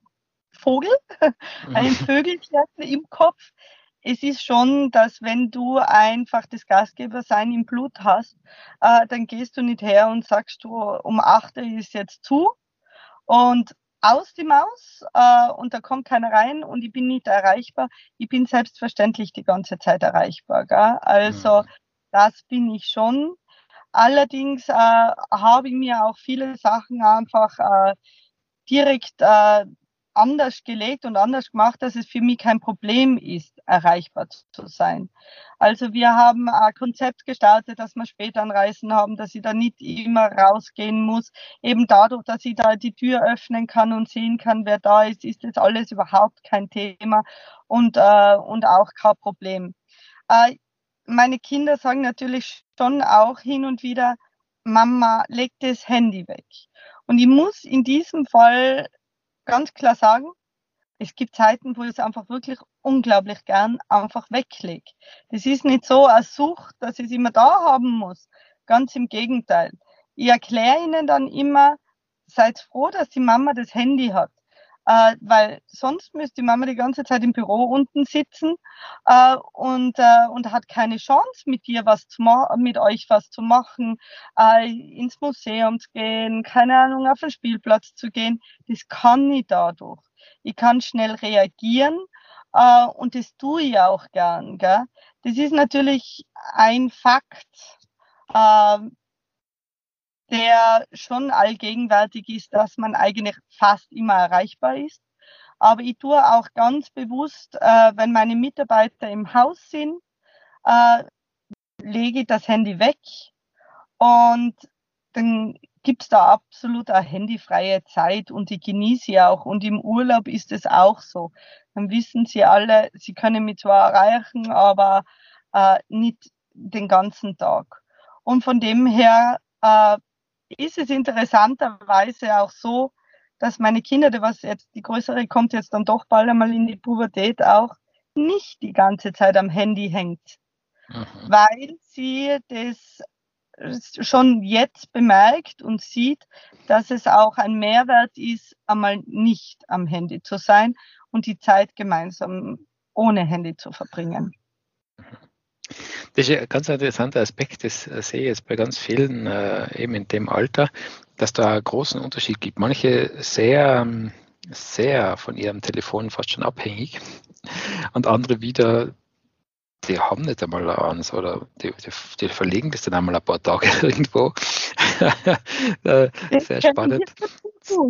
Vogel, 0.51 0.91
ein 1.73 1.91
Vögelchen 1.91 2.63
im 2.77 3.03
Kopf, 3.09 3.51
es 4.01 4.23
ist 4.23 4.43
schon, 4.43 4.91
dass 4.91 5.21
wenn 5.21 5.51
du 5.51 5.77
einfach 5.77 6.45
das 6.45 6.65
Gastgebersein 6.65 7.51
im 7.51 7.65
Blut 7.65 7.93
hast, 7.99 8.37
äh, 8.81 9.05
dann 9.07 9.27
gehst 9.27 9.57
du 9.57 9.61
nicht 9.61 9.81
her 9.81 10.09
und 10.09 10.25
sagst 10.25 10.63
du, 10.63 10.73
um 10.73 11.19
8 11.19 11.57
Uhr 11.57 11.63
ist 11.63 11.93
jetzt 11.93 12.23
zu 12.23 12.49
und 13.25 13.75
aus 14.01 14.33
die 14.33 14.45
Maus 14.45 15.03
äh, 15.13 15.49
und 15.51 15.73
da 15.73 15.81
kommt 15.81 16.07
keiner 16.07 16.31
rein 16.31 16.63
und 16.63 16.83
ich 16.83 16.91
bin 16.91 17.07
nicht 17.07 17.27
erreichbar. 17.27 17.89
Ich 18.17 18.29
bin 18.29 18.45
selbstverständlich 18.45 19.33
die 19.33 19.43
ganze 19.43 19.77
Zeit 19.77 20.03
erreichbar. 20.03 20.65
Gell? 20.65 20.97
Also 21.01 21.63
mhm. 21.63 21.67
das 22.11 22.43
bin 22.47 22.69
ich 22.71 22.85
schon. 22.85 23.35
Allerdings 23.91 24.69
äh, 24.69 24.73
habe 24.73 25.67
ich 25.69 25.73
mir 25.73 26.05
auch 26.05 26.17
viele 26.17 26.55
Sachen 26.57 27.01
einfach 27.03 27.57
äh, 27.59 27.95
direkt 28.69 29.15
äh, 29.19 29.65
anders 30.19 30.63
gelegt 30.63 31.05
und 31.05 31.15
anders 31.15 31.51
gemacht, 31.51 31.81
dass 31.81 31.95
es 31.95 32.07
für 32.07 32.21
mich 32.21 32.37
kein 32.37 32.59
Problem 32.59 33.17
ist, 33.17 33.57
erreichbar 33.65 34.27
zu 34.51 34.67
sein. 34.67 35.09
Also 35.57 35.93
wir 35.93 36.15
haben 36.15 36.49
ein 36.49 36.73
Konzept 36.73 37.25
gestartet, 37.25 37.79
dass 37.79 37.95
wir 37.95 38.05
später 38.05 38.41
ein 38.41 38.51
Reisen 38.51 38.93
haben, 38.93 39.15
dass 39.15 39.33
ich 39.33 39.41
da 39.41 39.53
nicht 39.53 39.81
immer 39.81 40.27
rausgehen 40.27 41.01
muss. 41.01 41.31
Eben 41.61 41.87
dadurch, 41.87 42.23
dass 42.25 42.45
ich 42.45 42.55
da 42.55 42.75
die 42.75 42.93
Tür 42.93 43.23
öffnen 43.23 43.67
kann 43.67 43.93
und 43.93 44.09
sehen 44.09 44.37
kann, 44.37 44.65
wer 44.65 44.79
da 44.79 45.03
ist, 45.03 45.23
ist 45.23 45.43
das 45.43 45.57
alles 45.57 45.91
überhaupt 45.91 46.43
kein 46.43 46.69
Thema 46.69 47.23
und, 47.67 47.97
äh, 47.97 48.35
und 48.35 48.65
auch 48.65 48.89
kein 48.99 49.15
Problem. 49.21 49.73
Äh, 50.27 50.55
meine 51.05 51.39
Kinder 51.39 51.77
sagen 51.77 52.01
natürlich 52.01 52.63
schon 52.77 53.01
auch 53.01 53.39
hin 53.39 53.65
und 53.65 53.83
wieder, 53.83 54.15
Mama, 54.63 55.23
leg 55.29 55.51
das 55.59 55.87
Handy 55.87 56.27
weg. 56.27 56.45
Und 57.07 57.17
ich 57.17 57.27
muss 57.27 57.63
in 57.63 57.83
diesem 57.83 58.25
Fall 58.25 58.87
ganz 59.49 59.73
klar 59.73 59.95
sagen, 59.95 60.31
es 60.97 61.15
gibt 61.15 61.35
Zeiten, 61.35 61.77
wo 61.77 61.83
ich 61.83 61.91
es 61.91 61.99
einfach 61.99 62.27
wirklich 62.29 62.59
unglaublich 62.81 63.45
gern 63.45 63.79
einfach 63.87 64.29
weglege. 64.29 64.91
Das 65.29 65.45
ist 65.45 65.63
nicht 65.63 65.85
so 65.85 66.05
eine 66.05 66.23
Sucht, 66.23 66.75
dass 66.79 66.99
ich 66.99 67.05
es 67.05 67.11
immer 67.11 67.31
da 67.31 67.61
haben 67.61 67.89
muss. 67.89 68.27
Ganz 68.65 68.95
im 68.95 69.07
Gegenteil. 69.07 69.71
Ich 70.15 70.27
erkläre 70.27 70.83
ihnen 70.83 71.07
dann 71.07 71.27
immer, 71.27 71.77
seid 72.27 72.59
froh, 72.59 72.89
dass 72.89 73.09
die 73.09 73.21
Mama 73.21 73.53
das 73.53 73.73
Handy 73.73 74.09
hat 74.09 74.31
äh, 74.89 75.15
weil 75.21 75.61
sonst 75.67 76.15
müsste 76.15 76.41
die 76.41 76.45
Mama 76.45 76.65
die 76.65 76.75
ganze 76.75 77.03
Zeit 77.03 77.23
im 77.23 77.31
Büro 77.31 77.65
unten 77.65 78.05
sitzen 78.05 78.55
äh, 79.05 79.35
und, 79.53 79.99
äh, 79.99 80.27
und 80.31 80.51
hat 80.51 80.67
keine 80.67 80.97
Chance, 80.97 81.43
mit 81.45 81.67
dir 81.67 81.85
was 81.85 82.07
zu 82.07 82.23
mit 82.57 82.77
euch 82.79 83.05
was 83.07 83.29
zu 83.29 83.43
machen, 83.43 83.97
äh, 84.37 84.67
ins 84.67 85.21
Museum 85.21 85.79
zu 85.79 85.89
gehen, 85.93 86.41
keine 86.41 86.75
Ahnung, 86.79 87.07
auf 87.07 87.19
den 87.19 87.29
Spielplatz 87.29 87.93
zu 87.93 88.09
gehen. 88.09 88.39
Das 88.67 88.87
kann 88.87 89.31
ich 89.31 89.45
dadurch. 89.47 90.01
Ich 90.41 90.55
kann 90.55 90.81
schnell 90.81 91.11
reagieren 91.11 91.99
äh, 92.53 92.85
und 92.87 93.13
das 93.13 93.35
tue 93.37 93.61
ich 93.61 93.79
auch 93.79 94.05
gern. 94.11 94.57
Gell? 94.57 94.85
Das 95.23 95.37
ist 95.37 95.53
natürlich 95.53 96.25
ein 96.53 96.89
Fakt. 96.89 97.77
Äh, 98.33 98.79
der 100.31 100.85
schon 100.93 101.31
allgegenwärtig 101.31 102.29
ist, 102.29 102.53
dass 102.53 102.77
man 102.77 102.95
eigentlich 102.95 103.35
fast 103.57 103.91
immer 103.91 104.15
erreichbar 104.15 104.77
ist. 104.77 105.01
Aber 105.59 105.81
ich 105.81 105.97
tue 105.97 106.17
auch 106.17 106.47
ganz 106.53 106.89
bewusst, 106.89 107.55
äh, 107.59 107.91
wenn 107.95 108.11
meine 108.11 108.35
Mitarbeiter 108.35 109.09
im 109.09 109.33
Haus 109.33 109.69
sind, 109.69 110.01
äh, 110.63 111.03
lege 111.81 112.21
ich 112.21 112.27
das 112.27 112.47
Handy 112.47 112.79
weg 112.79 112.97
und 113.97 114.55
dann 115.13 115.57
gibt 115.83 116.03
es 116.03 116.09
da 116.09 116.25
absolut 116.33 116.89
eine 116.89 117.05
handyfreie 117.05 117.83
Zeit 117.83 118.31
und 118.31 118.49
die 118.49 118.59
genieße 118.59 119.11
ich 119.11 119.21
auch. 119.21 119.45
Und 119.45 119.63
im 119.63 119.79
Urlaub 119.79 120.27
ist 120.27 120.51
es 120.51 120.65
auch 120.65 120.99
so. 120.99 121.31
Dann 121.73 121.89
wissen 121.89 122.25
sie 122.25 122.43
alle, 122.43 122.89
sie 122.93 123.13
können 123.13 123.45
mich 123.45 123.57
zwar 123.57 123.91
erreichen, 123.91 124.51
aber 124.51 125.03
äh, 125.53 125.79
nicht 125.87 126.31
den 126.53 126.87
ganzen 126.87 127.37
Tag. 127.37 127.65
Und 128.23 128.43
von 128.43 128.59
dem 128.59 128.85
her 128.85 129.39
äh, 129.61 129.97
ist 130.57 130.77
es 130.77 130.89
interessanterweise 130.89 132.39
auch 132.39 132.51
so, 132.51 132.91
dass 133.39 133.59
meine 133.59 133.81
Kinder, 133.81 134.09
die 134.09 134.21
was 134.21 134.41
jetzt, 134.41 134.69
die 134.75 134.81
größere 134.81 135.27
kommt 135.27 135.53
jetzt 135.53 135.73
dann 135.73 135.85
doch 135.85 136.05
bald 136.05 136.29
einmal 136.29 136.53
in 136.53 136.67
die 136.67 136.75
Pubertät 136.75 137.41
auch, 137.41 137.75
nicht 138.15 138.61
die 138.61 138.73
ganze 138.73 139.13
Zeit 139.13 139.37
am 139.37 139.49
Handy 139.49 139.89
hängt. 139.89 140.37
Mhm. 140.89 141.05
Weil 141.27 141.77
sie 141.81 142.37
das 142.49 142.99
schon 144.01 144.43
jetzt 144.43 144.91
bemerkt 144.91 145.61
und 145.61 145.81
sieht, 145.81 146.25
dass 146.67 146.91
es 146.91 147.07
auch 147.07 147.37
ein 147.37 147.53
Mehrwert 147.55 148.17
ist, 148.17 148.55
einmal 148.65 148.97
nicht 149.05 149.63
am 149.67 149.85
Handy 149.87 150.21
zu 150.21 150.37
sein 150.37 150.75
und 151.11 151.25
die 151.25 151.39
Zeit 151.39 151.75
gemeinsam 151.75 152.59
ohne 152.93 153.25
Handy 153.25 153.55
zu 153.55 153.71
verbringen. 153.71 154.33
Das 156.15 156.27
ist 156.27 156.37
ein 156.37 156.49
ganz 156.49 156.69
interessanter 156.69 157.21
Aspekt, 157.21 157.63
das 157.63 157.87
äh, 157.87 158.01
sehe 158.01 158.21
ich 158.21 158.27
jetzt 158.27 158.47
bei 158.47 158.55
ganz 158.55 158.77
vielen 158.77 159.27
äh, 159.27 159.81
eben 159.81 159.95
in 159.95 160.07
dem 160.07 160.29
Alter, 160.29 160.69
dass 161.17 161.33
da 161.33 161.53
einen 161.53 161.63
großen 161.63 162.01
Unterschied 162.01 162.41
gibt. 162.41 162.59
Manche 162.59 163.11
sehr, 163.19 163.81
ähm, 163.81 164.11
sehr 164.51 165.17
von 165.17 165.37
ihrem 165.37 165.61
Telefon 165.61 166.09
fast 166.09 166.31
schon 166.31 166.43
abhängig 166.43 166.99
und 167.93 168.07
andere 168.07 168.41
wieder, 168.41 168.93
die 169.87 169.99
haben 169.99 170.23
nicht 170.23 170.43
einmal 170.43 170.69
eins 170.69 171.13
oder 171.13 171.47
die, 171.61 171.71
die, 171.71 171.91
die, 172.19 172.29
verlegen 172.29 172.71
das 172.71 172.81
dann 172.81 172.95
einmal 172.95 173.15
ein 173.15 173.21
paar 173.21 173.41
Tage 173.41 173.67
irgendwo. 173.81 174.33
Äh, 175.83 176.09
sehr 176.39 176.61
spannend. 176.61 177.13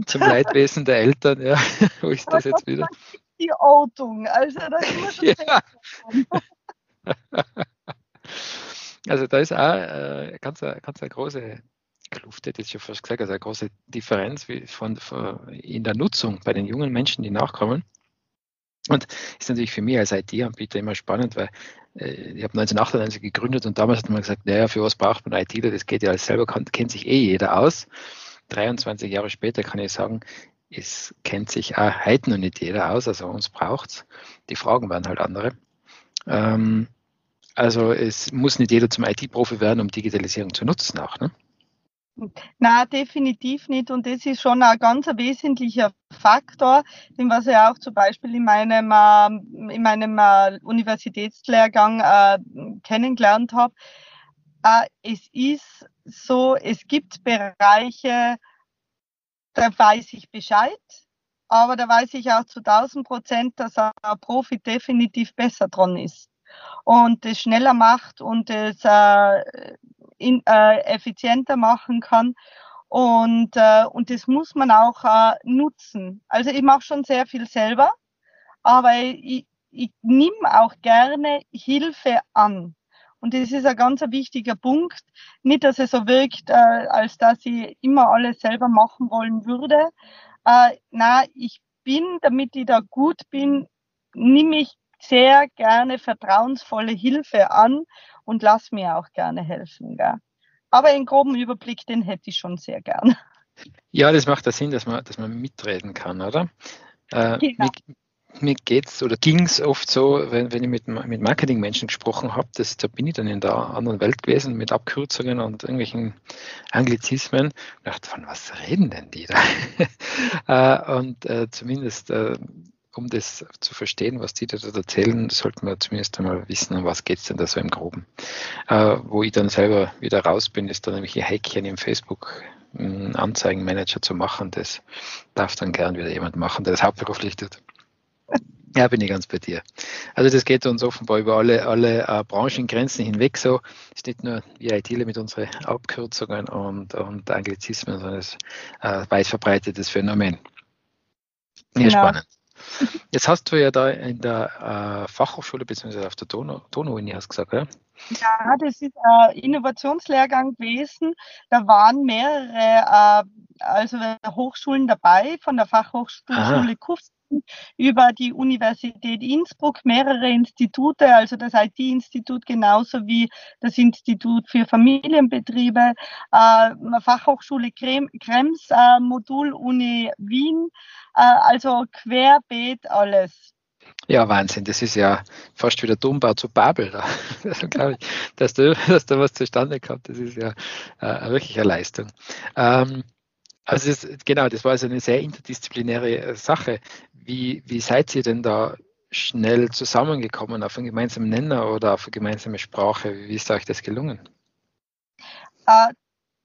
Zum 0.05 0.21
Leidwesen 0.21 0.85
der 0.85 0.97
Eltern, 0.97 1.41
ja. 1.41 1.57
Wo 2.01 2.09
ist 2.09 2.31
das 2.31 2.43
jetzt 2.43 2.67
wieder? 2.67 2.87
Die 3.39 3.51
Outung, 3.53 4.27
also 4.27 4.59
da 4.59 4.77
ist 4.77 4.99
man 4.99 5.11
schon 5.11 5.25
ja. 5.27 5.61
Also 9.07 9.27
da 9.27 9.39
ist 9.39 9.53
auch 9.53 9.75
äh, 9.75 10.37
ganz, 10.41 10.59
ganz 10.59 11.01
eine 11.01 11.09
große 11.09 11.61
Kluft, 12.11 12.45
hätte 12.47 12.61
ich 12.61 12.69
schon 12.69 12.81
fast 12.81 13.03
gesagt, 13.03 13.21
also 13.21 13.31
eine 13.31 13.39
große 13.39 13.69
Differenz 13.87 14.45
von, 14.65 14.97
von, 14.97 15.49
in 15.49 15.83
der 15.83 15.95
Nutzung 15.95 16.39
bei 16.43 16.53
den 16.53 16.65
jungen 16.65 16.91
Menschen, 16.91 17.23
die 17.23 17.31
nachkommen. 17.31 17.83
Und 18.89 19.07
ist 19.39 19.49
natürlich 19.49 19.71
für 19.71 19.81
mich 19.81 19.97
als 19.97 20.11
IT-Anbieter 20.11 20.79
immer 20.79 20.95
spannend, 20.95 21.35
weil 21.35 21.49
äh, 21.95 22.11
ich 22.11 22.43
habe 22.43 22.59
1998 22.59 23.21
gegründet 23.21 23.65
und 23.65 23.77
damals 23.77 23.99
hat 23.99 24.09
man 24.09 24.21
gesagt, 24.21 24.45
naja, 24.45 24.67
für 24.67 24.81
was 24.81 24.95
braucht 24.95 25.27
man 25.29 25.39
ITler, 25.39 25.71
das 25.71 25.85
geht 25.85 26.01
ja 26.01 26.09
alles 26.09 26.25
selber, 26.25 26.45
kann, 26.45 26.65
kennt 26.65 26.91
sich 26.91 27.05
eh 27.07 27.19
jeder 27.19 27.57
aus. 27.57 27.87
23 28.49 29.11
Jahre 29.11 29.29
später 29.29 29.61
kann 29.61 29.79
ich 29.79 29.91
sagen, 29.91 30.21
es 30.71 31.13
kennt 31.23 31.51
sich 31.51 31.77
auch 31.77 32.05
heute 32.05 32.31
noch 32.31 32.37
nicht 32.37 32.61
jeder 32.61 32.91
aus, 32.91 33.07
also 33.07 33.27
uns 33.27 33.49
braucht 33.49 33.89
es. 33.89 34.05
Die 34.49 34.55
Fragen 34.55 34.89
waren 34.89 35.07
halt 35.07 35.19
andere. 35.19 35.51
Ähm, 36.27 36.87
also 37.59 37.91
es 37.91 38.31
muss 38.31 38.57
nicht 38.57 38.71
jeder 38.71 38.89
zum 38.89 39.03
IT-Profi 39.03 39.59
werden, 39.59 39.81
um 39.81 39.89
Digitalisierung 39.89 40.53
zu 40.53 40.63
nutzen 40.63 40.97
auch, 40.99 41.19
ne? 41.19 41.31
Na, 42.57 42.85
definitiv 42.85 43.67
nicht. 43.69 43.91
Und 43.91 44.05
das 44.05 44.25
ist 44.25 44.41
schon 44.41 44.61
ein 44.61 44.77
ganz 44.79 45.07
wesentlicher 45.07 45.91
Faktor, 46.11 46.83
den 47.17 47.29
was 47.29 47.47
ich 47.47 47.55
auch 47.55 47.77
zum 47.77 47.93
Beispiel 47.93 48.35
in 48.35 48.43
meinem, 48.43 48.91
äh, 48.91 49.73
in 49.75 49.83
meinem 49.83 50.17
äh, 50.17 50.59
Universitätslehrgang 50.63 51.99
äh, 52.01 52.39
kennengelernt 52.83 53.53
habe. 53.53 53.73
Äh, 54.63 54.87
es 55.01 55.27
ist 55.31 55.85
so, 56.05 56.55
es 56.55 56.87
gibt 56.87 57.23
Bereiche, 57.23 58.37
da 59.53 59.69
weiß 59.77 60.13
ich 60.13 60.29
Bescheid, 60.29 60.79
aber 61.47 61.75
da 61.75 61.87
weiß 61.87 62.13
ich 62.15 62.31
auch 62.31 62.45
zu 62.45 62.59
1000 62.59 63.05
Prozent, 63.05 63.53
dass 63.57 63.77
ein 63.77 63.91
Profi 64.19 64.59
definitiv 64.59 65.33
besser 65.35 65.67
dran 65.67 65.97
ist 65.97 66.28
und 66.83 67.25
es 67.25 67.39
schneller 67.39 67.73
macht 67.73 68.21
und 68.21 68.49
es 68.49 68.83
äh, 68.83 69.75
in, 70.17 70.41
äh, 70.45 70.79
effizienter 70.81 71.57
machen 71.57 72.01
kann. 72.01 72.35
Und, 72.87 73.55
äh, 73.55 73.85
und 73.85 74.09
das 74.09 74.27
muss 74.27 74.55
man 74.55 74.71
auch 74.71 75.03
äh, 75.03 75.35
nutzen. 75.43 76.23
Also 76.27 76.49
ich 76.49 76.61
mache 76.61 76.81
schon 76.81 77.03
sehr 77.03 77.27
viel 77.27 77.45
selber, 77.47 77.91
aber 78.63 78.93
ich, 78.95 79.45
ich 79.71 79.91
nehme 80.01 80.61
auch 80.61 80.73
gerne 80.81 81.41
Hilfe 81.51 82.19
an. 82.33 82.75
Und 83.21 83.33
das 83.33 83.51
ist 83.51 83.65
ein 83.65 83.75
ganz 83.75 84.01
wichtiger 84.01 84.55
Punkt. 84.55 85.01
Nicht, 85.43 85.63
dass 85.63 85.77
es 85.77 85.91
so 85.91 86.07
wirkt, 86.07 86.49
äh, 86.49 86.53
als 86.53 87.17
dass 87.17 87.45
ich 87.45 87.77
immer 87.81 88.09
alles 88.09 88.39
selber 88.39 88.69
machen 88.69 89.09
wollen 89.11 89.45
würde. 89.45 89.89
Äh, 90.45 90.77
na, 90.89 91.23
ich 91.33 91.61
bin, 91.83 92.03
damit 92.21 92.55
ich 92.55 92.65
da 92.65 92.79
gut 92.89 93.21
bin, 93.29 93.67
nehme 94.13 94.57
ich 94.57 94.75
sehr 94.99 95.47
gerne 95.55 95.99
vertrauensvolle 95.99 96.91
Hilfe 96.91 97.51
an 97.51 97.83
und 98.25 98.43
lass 98.43 98.71
mir 98.71 98.97
auch 98.97 99.11
gerne 99.13 99.41
helfen. 99.41 99.97
Gell? 99.97 100.15
Aber 100.69 100.89
einen 100.89 101.05
groben 101.05 101.35
Überblick, 101.35 101.85
den 101.85 102.01
hätte 102.01 102.29
ich 102.29 102.37
schon 102.37 102.57
sehr 102.57 102.81
gern. 102.81 103.15
Ja, 103.91 104.11
das 104.11 104.27
macht 104.27 104.45
ja 104.45 104.51
Sinn, 104.51 104.71
dass 104.71 104.85
man, 104.85 105.03
dass 105.03 105.17
man 105.17 105.39
mitreden 105.39 105.93
kann, 105.93 106.21
oder? 106.21 106.49
Äh, 107.11 107.37
genau. 107.39 107.65
mir, 107.65 107.95
mir 108.41 108.55
geht's 108.63 109.01
oder 109.01 109.17
ging 109.17 109.41
es 109.41 109.59
oft 109.59 109.89
so, 109.89 110.31
wenn, 110.31 110.51
wenn 110.53 110.63
ich 110.63 110.69
mit, 110.69 110.87
mit 110.87 111.21
Marketingmenschen 111.21 111.87
gesprochen 111.87 112.35
habe, 112.35 112.49
da 112.55 112.87
bin 112.87 113.07
ich 113.07 113.15
dann 113.15 113.27
in 113.27 113.41
der 113.41 113.55
anderen 113.55 113.99
Welt 113.99 114.21
gewesen 114.21 114.55
mit 114.55 114.71
Abkürzungen 114.71 115.39
und 115.39 115.63
irgendwelchen 115.63 116.13
Anglizismen. 116.71 117.47
Und 117.47 117.53
dachte, 117.87 118.09
von 118.09 118.27
was 118.27 118.53
reden 118.67 118.89
denn 118.89 119.11
die 119.11 119.25
da? 119.25 119.39
Äh, 120.47 120.97
und 120.97 121.25
äh, 121.25 121.49
zumindest 121.49 122.09
äh, 122.09 122.35
um 122.99 123.07
das 123.09 123.45
zu 123.59 123.73
verstehen, 123.73 124.19
was 124.19 124.33
die 124.33 124.45
da 124.45 124.57
erzählen, 124.57 125.29
sollten 125.29 125.65
wir 125.65 125.79
zumindest 125.79 126.19
einmal 126.19 126.47
wissen, 126.47 126.75
um 126.75 126.83
was 126.83 127.05
geht 127.05 127.19
es 127.19 127.25
denn 127.25 127.37
da 127.37 127.47
so 127.47 127.59
im 127.59 127.69
Groben. 127.69 128.05
Äh, 128.67 128.97
wo 129.03 129.23
ich 129.23 129.31
dann 129.31 129.49
selber 129.49 129.93
wieder 129.99 130.21
raus 130.23 130.49
bin, 130.49 130.67
ist 130.67 130.85
dann 130.85 130.93
nämlich 130.93 131.15
ein 131.15 131.23
Häkchen 131.23 131.65
im 131.65 131.77
Facebook 131.77 132.43
einen 132.77 133.15
Anzeigenmanager 133.15 134.01
zu 134.01 134.13
machen. 134.13 134.51
Das 134.51 134.81
darf 135.33 135.55
dann 135.55 135.71
gern 135.71 135.97
wieder 135.97 136.11
jemand 136.11 136.35
machen, 136.35 136.63
der 136.63 136.73
das 136.73 136.83
hauptberuflich 136.83 137.35
tut. 137.35 137.61
Ja, 138.75 138.87
bin 138.87 139.01
ich 139.01 139.09
ganz 139.09 139.25
bei 139.25 139.39
dir. 139.39 139.63
Also 140.13 140.29
das 140.29 140.45
geht 140.45 140.65
uns 140.67 140.83
offenbar 140.83 141.17
über 141.17 141.37
alle, 141.37 141.65
alle 141.65 142.07
äh, 142.07 142.23
Branchengrenzen 142.23 143.03
hinweg 143.03 143.37
so. 143.37 143.61
Es 143.91 143.97
ist 143.97 144.07
nicht 144.07 144.23
nur 144.23 144.43
wir 144.59 144.73
ITler 144.73 145.05
mit 145.05 145.17
unseren 145.17 145.49
Abkürzungen 145.63 146.47
und, 146.49 146.93
und 146.93 147.31
Anglizismen, 147.31 147.99
sondern 147.99 148.19
es 148.19 148.33
ist 148.33 148.37
ein 148.81 149.03
äh, 149.03 149.11
weit 149.11 149.25
verbreitetes 149.25 149.89
Phänomen. 149.89 150.37
Ja, 151.75 151.83
genau. 151.83 151.89
spannend. 151.89 152.38
Jetzt 153.11 153.27
hast 153.27 153.51
du 153.51 153.55
ja 153.55 153.71
da 153.71 153.89
in 153.89 154.19
der 154.19 155.05
äh, 155.05 155.11
Fachhochschule 155.11 155.65
bzw. 155.65 156.05
auf 156.05 156.15
der 156.15 156.27
Donau-Uni 156.27 157.11
hast 157.11 157.29
gesagt, 157.29 157.53
ja? 157.53 157.65
Ja, 158.09 158.55
das 158.59 158.81
ist 158.81 158.93
ein 159.03 159.31
Innovationslehrgang 159.37 160.55
gewesen. 160.55 161.13
Da 161.49 161.67
waren 161.67 162.03
mehrere 162.03 162.53
äh, 162.53 163.63
also 163.63 163.97
Hochschulen 164.27 164.87
dabei, 164.87 165.37
von 165.41 165.57
der 165.57 165.65
Fachhochschule 165.65 166.75
Kufstein 166.77 167.18
über 167.77 168.11
die 168.17 168.33
Universität 168.33 169.21
Innsbruck, 169.21 169.79
mehrere 169.83 170.29
Institute, 170.29 171.15
also 171.15 171.35
das 171.35 171.53
IT-Institut 171.53 172.45
genauso 172.45 173.05
wie 173.05 173.29
das 173.59 173.77
Institut 173.77 174.49
für 174.49 174.65
Familienbetriebe, 174.65 175.93
äh, 176.31 176.69
Fachhochschule 177.01 177.71
Krems, 177.71 178.67
äh, 178.69 178.99
Modul 178.99 179.53
Uni 179.53 180.11
Wien, 180.17 180.69
äh, 181.15 181.21
also 181.21 181.85
querbeet 181.91 182.89
alles. 182.89 183.53
Ja, 184.07 184.27
Wahnsinn. 184.27 184.63
Das 184.63 184.81
ist 184.81 184.95
ja 184.95 185.23
fast 185.53 185.81
wie 185.83 185.87
der 185.87 185.95
Dombau 185.95 186.33
zu 186.33 186.49
Babel. 186.49 186.91
Da. 186.91 187.03
Also, 187.43 187.91
ich, 187.91 188.33
dass 188.35 188.53
da, 188.53 188.73
dass 188.87 189.05
da 189.05 189.19
was 189.19 189.33
zustande 189.33 189.79
kommt, 189.79 190.09
das 190.09 190.17
ist 190.17 190.35
ja 190.35 190.53
äh, 190.99 191.29
wirklich 191.29 191.57
eine 191.59 191.67
Leistung. 191.67 192.07
Ähm, 192.55 193.03
also 193.65 193.87
das, 193.87 194.07
genau, 194.25 194.49
das 194.49 194.63
war 194.63 194.71
also 194.71 194.87
eine 194.87 194.99
sehr 194.99 195.19
interdisziplinäre 195.21 196.35
Sache. 196.35 196.79
Wie, 197.29 197.61
wie 197.67 197.79
seid 197.79 198.15
ihr 198.15 198.23
denn 198.23 198.41
da 198.41 198.73
schnell 199.11 199.69
zusammengekommen 199.69 200.63
auf 200.63 200.79
einen 200.79 200.87
gemeinsamen 200.87 201.29
Nenner 201.29 201.71
oder 201.71 201.93
auf 201.93 202.05
eine 202.05 202.11
gemeinsame 202.11 202.57
Sprache? 202.57 203.13
Wie 203.13 203.35
ist 203.35 203.51
euch 203.51 203.65
das 203.65 203.83
gelungen? 203.83 204.27
Äh, 205.67 205.93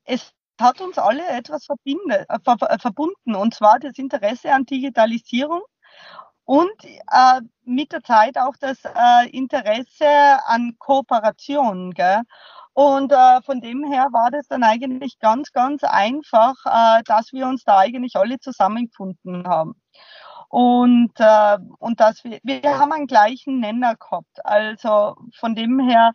es 0.05 0.35
hat 0.61 0.83
uns 0.83 0.99
alle 0.99 1.27
etwas 1.27 1.65
verbinde, 1.65 2.27
äh, 2.29 2.39
ver, 2.45 2.59
verbunden, 2.79 3.35
und 3.35 3.55
zwar 3.55 3.79
das 3.79 3.97
Interesse 3.97 4.53
an 4.53 4.67
Digitalisierung 4.67 5.63
und 6.45 6.85
äh, 6.85 7.41
mit 7.65 7.91
der 7.93 8.03
Zeit 8.03 8.37
auch 8.37 8.57
das 8.61 8.85
äh, 8.85 9.31
Interesse 9.31 10.45
an 10.45 10.77
Kooperation. 10.79 11.93
Gell? 11.93 12.21
Und 12.75 13.11
äh, 13.11 13.41
von 13.41 13.63
dem 13.63 13.91
her 13.91 14.09
war 14.13 14.31
das 14.31 14.49
dann 14.49 14.63
eigentlich 14.63 15.19
ganz, 15.19 15.51
ganz 15.51 15.83
einfach, 15.83 16.57
äh, 16.67 17.03
dass 17.05 17.33
wir 17.33 17.47
uns 17.47 17.65
da 17.65 17.79
eigentlich 17.79 18.17
alle 18.17 18.39
zusammengefunden 18.39 19.49
haben. 19.49 19.81
Und, 20.55 21.11
äh, 21.19 21.59
und 21.81 21.99
dass 21.99 22.23
wir, 22.23 22.39
wir 22.45 22.79
haben 22.79 22.93
einen 22.93 23.09
gleichen 23.09 23.59
Nenner 23.59 23.97
gehabt. 23.97 24.47
Also 24.47 25.17
von 25.41 25.57
dem 25.57 25.81
her, 25.81 26.13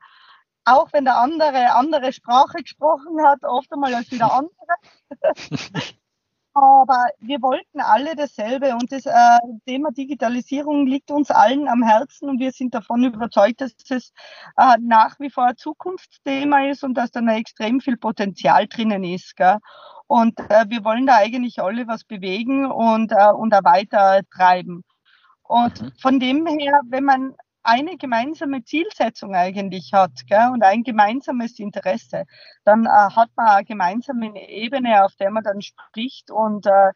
auch 0.63 0.93
wenn 0.93 1.03
der 1.03 1.17
andere 1.17 1.75
andere 1.75 2.13
Sprache 2.13 2.59
gesprochen 2.63 3.21
hat, 3.21 3.43
oft 3.43 3.69
einmal 3.73 3.93
als 3.93 4.09
wieder 4.11 4.31
andere, 4.31 4.75
Aber 6.53 7.07
wir 7.19 7.41
wollten 7.41 7.79
alle 7.79 8.15
dasselbe 8.15 8.73
und 8.73 8.91
das 8.91 9.05
äh, 9.05 9.39
Thema 9.65 9.91
Digitalisierung 9.91 10.87
liegt 10.87 11.11
uns 11.11 11.29
allen 11.29 11.67
am 11.67 11.83
Herzen 11.83 12.27
und 12.27 12.39
wir 12.39 12.51
sind 12.51 12.73
davon 12.73 13.03
überzeugt, 13.03 13.61
dass 13.61 13.73
es 13.89 14.11
äh, 14.57 14.77
nach 14.81 15.19
wie 15.19 15.29
vor 15.29 15.45
ein 15.45 15.57
Zukunftsthema 15.57 16.65
ist 16.67 16.83
und 16.83 16.95
dass 16.95 17.11
da 17.11 17.21
noch 17.21 17.33
extrem 17.33 17.81
viel 17.81 17.97
Potenzial 17.97 18.67
drinnen 18.67 19.03
ist. 19.03 19.35
Gell? 19.35 19.59
Und 20.07 20.39
äh, 20.49 20.65
wir 20.67 20.83
wollen 20.83 21.05
da 21.05 21.17
eigentlich 21.17 21.61
alle 21.61 21.87
was 21.87 22.03
bewegen 22.03 22.65
und, 22.65 23.11
äh, 23.11 23.31
und 23.31 23.53
auch 23.53 23.63
weiter 23.63 24.21
treiben. 24.35 24.83
Und 25.43 25.81
mhm. 25.81 25.91
von 26.01 26.19
dem 26.19 26.47
her, 26.47 26.81
wenn 26.85 27.03
man 27.03 27.35
eine 27.63 27.97
gemeinsame 27.97 28.63
Zielsetzung 28.63 29.35
eigentlich 29.35 29.91
hat 29.93 30.11
gell, 30.27 30.49
und 30.53 30.63
ein 30.63 30.83
gemeinsames 30.83 31.59
Interesse, 31.59 32.25
dann 32.63 32.85
äh, 32.85 32.89
hat 32.89 33.29
man 33.35 33.47
eine 33.47 33.65
gemeinsame 33.65 34.49
Ebene, 34.49 35.03
auf 35.03 35.15
der 35.15 35.31
man 35.31 35.43
dann 35.43 35.61
spricht 35.61 36.31
und 36.31 36.65
äh, 36.65 36.89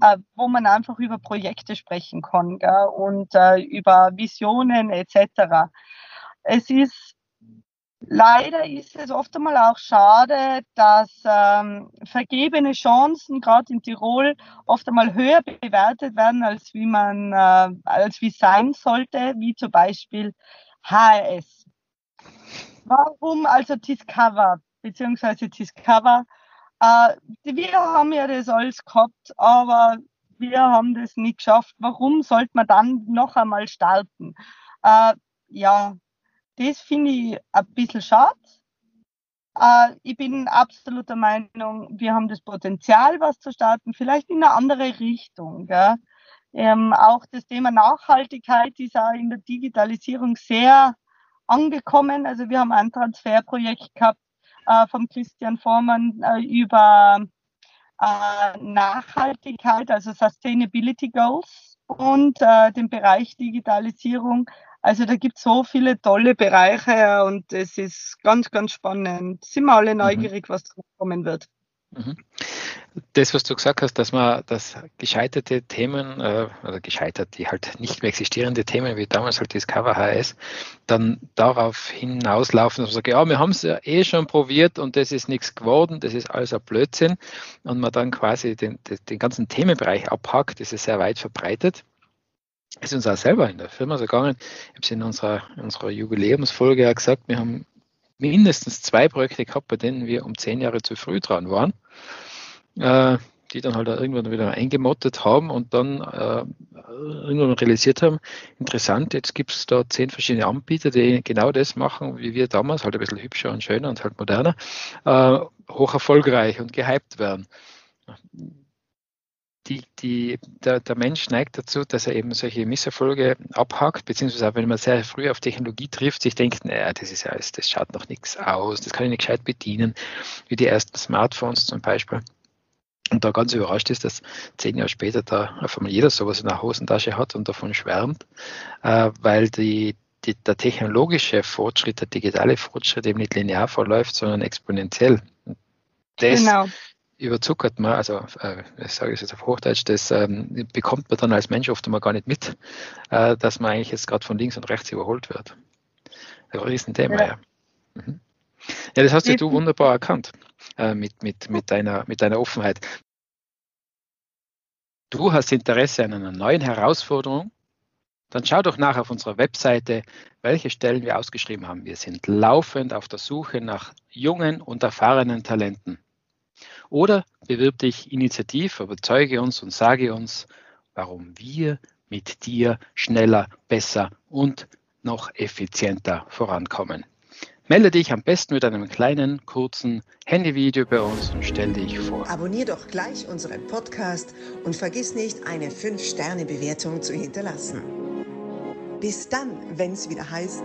äh, 0.00 0.18
wo 0.34 0.48
man 0.48 0.66
einfach 0.66 0.98
über 0.98 1.18
Projekte 1.18 1.76
sprechen 1.76 2.22
kann 2.22 2.58
gell, 2.58 2.88
und 2.94 3.34
äh, 3.34 3.60
über 3.60 4.10
Visionen 4.14 4.90
etc. 4.90 5.70
Es 6.42 6.70
ist 6.70 7.14
Leider 8.08 8.64
ist 8.66 8.96
es 8.96 9.10
oft 9.10 9.34
einmal 9.36 9.56
auch 9.56 9.78
schade, 9.78 10.60
dass 10.74 11.22
ähm, 11.24 11.90
vergebene 12.04 12.72
Chancen 12.72 13.40
gerade 13.40 13.72
in 13.72 13.82
Tirol 13.82 14.34
oft 14.66 14.86
einmal 14.88 15.14
höher 15.14 15.40
bewertet 15.42 16.16
werden, 16.16 16.42
als 16.42 16.74
wie 16.74 16.86
man, 16.86 17.32
äh, 17.32 17.70
als 17.84 18.20
wie 18.20 18.30
sein 18.30 18.72
sollte, 18.72 19.34
wie 19.38 19.54
zum 19.54 19.70
Beispiel 19.70 20.34
HRS. 20.82 21.64
Warum 22.84 23.46
also 23.46 23.76
Discover 23.76 24.58
beziehungsweise 24.82 25.48
Discover? 25.48 26.24
Äh, 26.80 27.16
wir 27.44 27.72
haben 27.72 28.12
ja 28.12 28.26
das 28.26 28.48
alles 28.48 28.84
gehabt, 28.84 29.32
aber 29.36 29.96
wir 30.38 30.60
haben 30.60 30.94
das 30.94 31.16
nicht 31.16 31.38
geschafft. 31.38 31.74
Warum 31.78 32.22
sollte 32.22 32.50
man 32.52 32.66
dann 32.66 33.04
noch 33.06 33.36
einmal 33.36 33.68
starten? 33.68 34.34
Äh, 34.82 35.14
ja, 35.48 35.94
das 36.56 36.80
finde 36.80 37.10
ich 37.10 37.38
ein 37.52 37.66
bisschen 37.74 38.02
schade. 38.02 38.38
Äh, 39.58 39.96
ich 40.02 40.16
bin 40.16 40.48
absolut 40.48 41.08
der 41.08 41.16
Meinung, 41.16 41.88
wir 41.98 42.14
haben 42.14 42.28
das 42.28 42.40
Potenzial, 42.40 43.20
was 43.20 43.38
zu 43.38 43.52
starten, 43.52 43.94
vielleicht 43.94 44.30
in 44.30 44.42
eine 44.42 44.52
andere 44.52 44.98
Richtung. 45.00 45.66
Gell? 45.66 45.96
Ähm, 46.52 46.92
auch 46.92 47.24
das 47.30 47.46
Thema 47.46 47.70
Nachhaltigkeit 47.70 48.78
ist 48.78 48.96
auch 48.96 49.12
in 49.12 49.30
der 49.30 49.40
Digitalisierung 49.40 50.36
sehr 50.36 50.94
angekommen. 51.46 52.26
Also 52.26 52.48
wir 52.48 52.60
haben 52.60 52.72
ein 52.72 52.92
Transferprojekt 52.92 53.94
gehabt 53.94 54.20
äh, 54.66 54.86
vom 54.88 55.08
Christian 55.08 55.58
Vormann 55.58 56.20
äh, 56.22 56.40
über 56.40 57.18
äh, 58.00 58.58
Nachhaltigkeit, 58.60 59.90
also 59.90 60.12
Sustainability 60.12 61.10
Goals 61.10 61.76
und 61.86 62.40
äh, 62.40 62.72
den 62.72 62.88
Bereich 62.88 63.36
Digitalisierung 63.36 64.48
also 64.84 65.06
da 65.06 65.16
gibt 65.16 65.38
es 65.38 65.42
so 65.42 65.64
viele 65.64 65.98
tolle 65.98 66.34
Bereiche 66.34 67.24
und 67.24 67.50
es 67.54 67.78
ist 67.78 68.18
ganz, 68.22 68.50
ganz 68.50 68.72
spannend. 68.72 69.42
Sind 69.42 69.64
wir 69.64 69.72
alle 69.72 69.94
mhm. 69.94 70.00
neugierig, 70.00 70.46
mhm. 70.46 70.52
was 70.52 70.64
kommen 70.98 71.24
wird. 71.24 71.48
Das, 73.14 73.32
was 73.32 73.44
du 73.44 73.54
gesagt 73.54 73.80
hast, 73.80 73.94
dass 73.94 74.12
man 74.12 74.42
das 74.46 74.76
gescheiterte 74.98 75.62
Themen 75.62 76.20
äh, 76.20 76.48
oder 76.64 76.80
gescheitert, 76.80 77.38
die 77.38 77.46
halt 77.46 77.80
nicht 77.80 78.02
mehr 78.02 78.10
existierende 78.10 78.66
Themen, 78.66 78.96
wie 78.96 79.06
damals 79.06 79.38
halt 79.38 79.54
Discover 79.54 79.96
HS, 79.96 80.36
dann 80.86 81.18
darauf 81.34 81.88
hinauslaufen, 81.88 82.82
dass 82.84 82.90
man 82.90 82.94
sagt, 82.94 83.08
ja, 83.08 83.24
wir 83.24 83.38
haben 83.38 83.52
es 83.52 83.62
ja 83.62 83.78
eh 83.84 84.04
schon 84.04 84.26
probiert 84.26 84.78
und 84.78 84.96
das 84.96 85.12
ist 85.12 85.28
nichts 85.28 85.54
geworden, 85.54 86.00
das 86.00 86.12
ist 86.12 86.30
alles 86.30 86.52
ein 86.52 86.60
Blödsinn 86.60 87.16
und 87.62 87.80
man 87.80 87.92
dann 87.92 88.10
quasi 88.10 88.54
den, 88.54 88.78
den, 88.86 88.98
den 89.08 89.18
ganzen 89.18 89.48
Themenbereich 89.48 90.10
abhackt, 90.12 90.60
das 90.60 90.74
ist 90.74 90.84
sehr 90.84 90.98
weit 90.98 91.18
verbreitet 91.18 91.84
ist 92.84 92.92
uns 92.92 93.06
auch 93.06 93.16
selber 93.16 93.48
in 93.50 93.58
der 93.58 93.68
Firma 93.68 93.96
so 93.98 94.04
gegangen. 94.04 94.36
Ich 94.38 94.68
habe 94.70 94.80
es 94.82 94.90
in 94.90 95.02
unserer, 95.02 95.42
unserer 95.56 95.90
Jubiläumsfolge 95.90 96.82
ja 96.82 96.92
gesagt, 96.92 97.24
wir 97.26 97.38
haben 97.38 97.66
mindestens 98.18 98.82
zwei 98.82 99.08
Projekte 99.08 99.44
gehabt, 99.44 99.68
bei 99.68 99.76
denen 99.76 100.06
wir 100.06 100.24
um 100.24 100.36
zehn 100.36 100.60
Jahre 100.60 100.82
zu 100.82 100.96
früh 100.96 101.20
dran 101.20 101.50
waren. 101.50 101.72
äh, 102.78 103.18
die 103.52 103.60
dann 103.60 103.76
halt 103.76 103.86
irgendwann 103.86 104.30
wieder 104.30 104.50
eingemottet 104.50 105.24
haben 105.24 105.50
und 105.50 105.72
dann 105.74 106.00
äh, 106.00 106.44
irgendwann 106.88 107.52
realisiert 107.52 108.02
haben, 108.02 108.18
interessant, 108.58 109.14
jetzt 109.14 109.34
gibt 109.34 109.52
es 109.52 109.66
da 109.66 109.88
zehn 109.88 110.10
verschiedene 110.10 110.46
Anbieter, 110.46 110.90
die 110.90 111.22
genau 111.22 111.52
das 111.52 111.76
machen, 111.76 112.18
wie 112.18 112.34
wir 112.34 112.48
damals, 112.48 112.84
halt 112.84 112.96
ein 112.96 113.00
bisschen 113.00 113.18
hübscher 113.18 113.52
und 113.52 113.62
schöner 113.62 113.88
und 113.88 114.02
halt 114.02 114.18
moderner, 114.18 114.56
äh, 115.04 115.38
hoch 115.70 115.94
erfolgreich 115.94 116.60
und 116.60 116.72
gehypt 116.72 117.18
werden. 117.18 117.46
Die, 119.66 119.82
die, 120.00 120.38
der, 120.62 120.80
der, 120.80 120.96
Mensch 120.96 121.30
neigt 121.30 121.56
dazu, 121.56 121.84
dass 121.84 122.06
er 122.06 122.14
eben 122.14 122.34
solche 122.34 122.66
Misserfolge 122.66 123.36
abhakt, 123.54 124.04
beziehungsweise 124.04 124.46
auch 124.46 124.54
wenn 124.54 124.68
man 124.68 124.76
sehr 124.76 125.02
früh 125.04 125.30
auf 125.30 125.40
Technologie 125.40 125.88
trifft, 125.88 126.20
sich 126.20 126.34
denkt, 126.34 126.66
naja, 126.66 126.92
das 126.92 127.10
ist 127.10 127.24
ja 127.24 127.32
alles, 127.32 127.50
das 127.52 127.70
schaut 127.70 127.94
noch 127.94 128.08
nichts 128.08 128.36
aus, 128.36 128.82
das 128.82 128.92
kann 128.92 129.04
ich 129.04 129.10
nicht 129.10 129.20
gescheit 129.20 129.42
bedienen, 129.42 129.94
wie 130.48 130.56
die 130.56 130.66
ersten 130.66 130.98
Smartphones 130.98 131.64
zum 131.64 131.80
Beispiel 131.80 132.20
und 133.10 133.24
da 133.24 133.30
ganz 133.30 133.52
überrascht 133.52 133.90
ist, 133.90 134.04
dass 134.04 134.22
zehn 134.56 134.76
Jahre 134.76 134.88
später 134.88 135.22
da 135.22 135.56
auf 135.60 135.78
einmal 135.78 135.92
jeder 135.92 136.10
sowas 136.10 136.40
in 136.40 136.48
der 136.48 136.62
Hosentasche 136.62 137.16
hat 137.16 137.34
und 137.34 137.48
davon 137.48 137.74
schwärmt, 137.74 138.26
äh, 138.82 139.10
weil 139.20 139.50
die, 139.50 139.96
die, 140.24 140.34
der 140.34 140.56
technologische 140.56 141.42
Fortschritt, 141.42 142.00
der 142.00 142.08
digitale 142.08 142.56
Fortschritt 142.56 143.06
eben 143.06 143.18
nicht 143.18 143.34
linear 143.34 143.68
verläuft, 143.68 144.14
sondern 144.14 144.42
exponentiell. 144.42 145.20
Das 146.16 146.40
genau. 146.40 146.66
Überzuckert 147.24 147.78
man, 147.78 147.92
also 147.92 148.24
äh, 148.40 148.62
ich 148.78 148.92
sage 148.92 149.12
es 149.12 149.20
jetzt 149.20 149.32
auf 149.32 149.46
Hochdeutsch, 149.46 149.82
das 149.84 150.10
ähm, 150.10 150.68
bekommt 150.72 151.08
man 151.10 151.18
dann 151.18 151.32
als 151.32 151.50
Mensch 151.50 151.68
oft 151.68 151.84
einmal 151.86 152.00
gar 152.00 152.12
nicht 152.12 152.26
mit, 152.26 152.56
äh, 153.10 153.36
dass 153.36 153.60
man 153.60 153.72
eigentlich 153.72 153.90
jetzt 153.90 154.06
gerade 154.06 154.24
von 154.24 154.38
links 154.38 154.56
und 154.56 154.68
rechts 154.68 154.90
überholt 154.92 155.30
wird. 155.30 155.56
Ein 156.50 156.60
Riesenthema, 156.60 157.16
ja. 157.16 157.26
ja. 157.26 157.38
Mhm. 157.94 158.20
Ja, 158.96 159.02
das 159.02 159.12
hast 159.12 159.26
ja 159.26 159.34
du 159.34 159.50
wunderbar 159.50 159.92
erkannt 159.92 160.32
äh, 160.78 160.94
mit, 160.94 161.22
mit, 161.22 161.50
mit, 161.50 161.70
deiner, 161.70 162.04
mit 162.06 162.22
deiner 162.22 162.40
Offenheit. 162.40 162.80
Du 165.10 165.32
hast 165.32 165.52
Interesse 165.52 166.04
an 166.04 166.14
einer 166.14 166.32
neuen 166.32 166.60
Herausforderung? 166.60 167.50
Dann 168.30 168.44
schau 168.44 168.62
doch 168.62 168.78
nach 168.78 168.96
auf 168.96 169.10
unserer 169.10 169.38
Webseite, 169.38 170.02
welche 170.42 170.70
Stellen 170.70 171.02
wir 171.02 171.18
ausgeschrieben 171.18 171.68
haben. 171.68 171.84
Wir 171.84 171.96
sind 171.96 172.26
laufend 172.26 172.92
auf 172.92 173.06
der 173.06 173.18
Suche 173.18 173.60
nach 173.60 173.94
jungen 174.10 174.60
und 174.60 174.82
erfahrenen 174.82 175.44
Talenten. 175.44 176.03
Oder 176.90 177.24
bewirb 177.46 177.78
dich 177.78 178.12
initiativ, 178.12 178.80
überzeuge 178.80 179.40
uns 179.40 179.62
und 179.62 179.72
sage 179.72 180.14
uns, 180.14 180.46
warum 180.94 181.34
wir 181.38 181.78
mit 182.08 182.46
dir 182.46 182.78
schneller, 182.94 183.48
besser 183.68 184.10
und 184.28 184.68
noch 185.02 185.30
effizienter 185.34 186.26
vorankommen. 186.28 187.04
Melde 187.66 187.90
dich 187.90 188.12
am 188.12 188.22
besten 188.22 188.52
mit 188.54 188.64
einem 188.64 188.88
kleinen, 188.88 189.44
kurzen 189.46 190.02
Handyvideo 190.26 190.84
bei 190.84 191.00
uns 191.00 191.30
und 191.30 191.42
stell 191.44 191.72
dich 191.72 191.98
vor. 191.98 192.28
Abonnier 192.28 192.66
doch 192.66 192.86
gleich 192.86 193.26
unseren 193.26 193.66
Podcast 193.66 194.34
und 194.64 194.76
vergiss 194.76 195.14
nicht, 195.14 195.46
eine 195.46 195.70
5-Sterne-Bewertung 195.70 197.00
zu 197.00 197.14
hinterlassen. 197.14 197.82
Bis 199.00 199.30
dann, 199.30 199.50
wenn 199.78 199.92
es 199.92 200.10
wieder 200.10 200.30
heißt, 200.30 200.64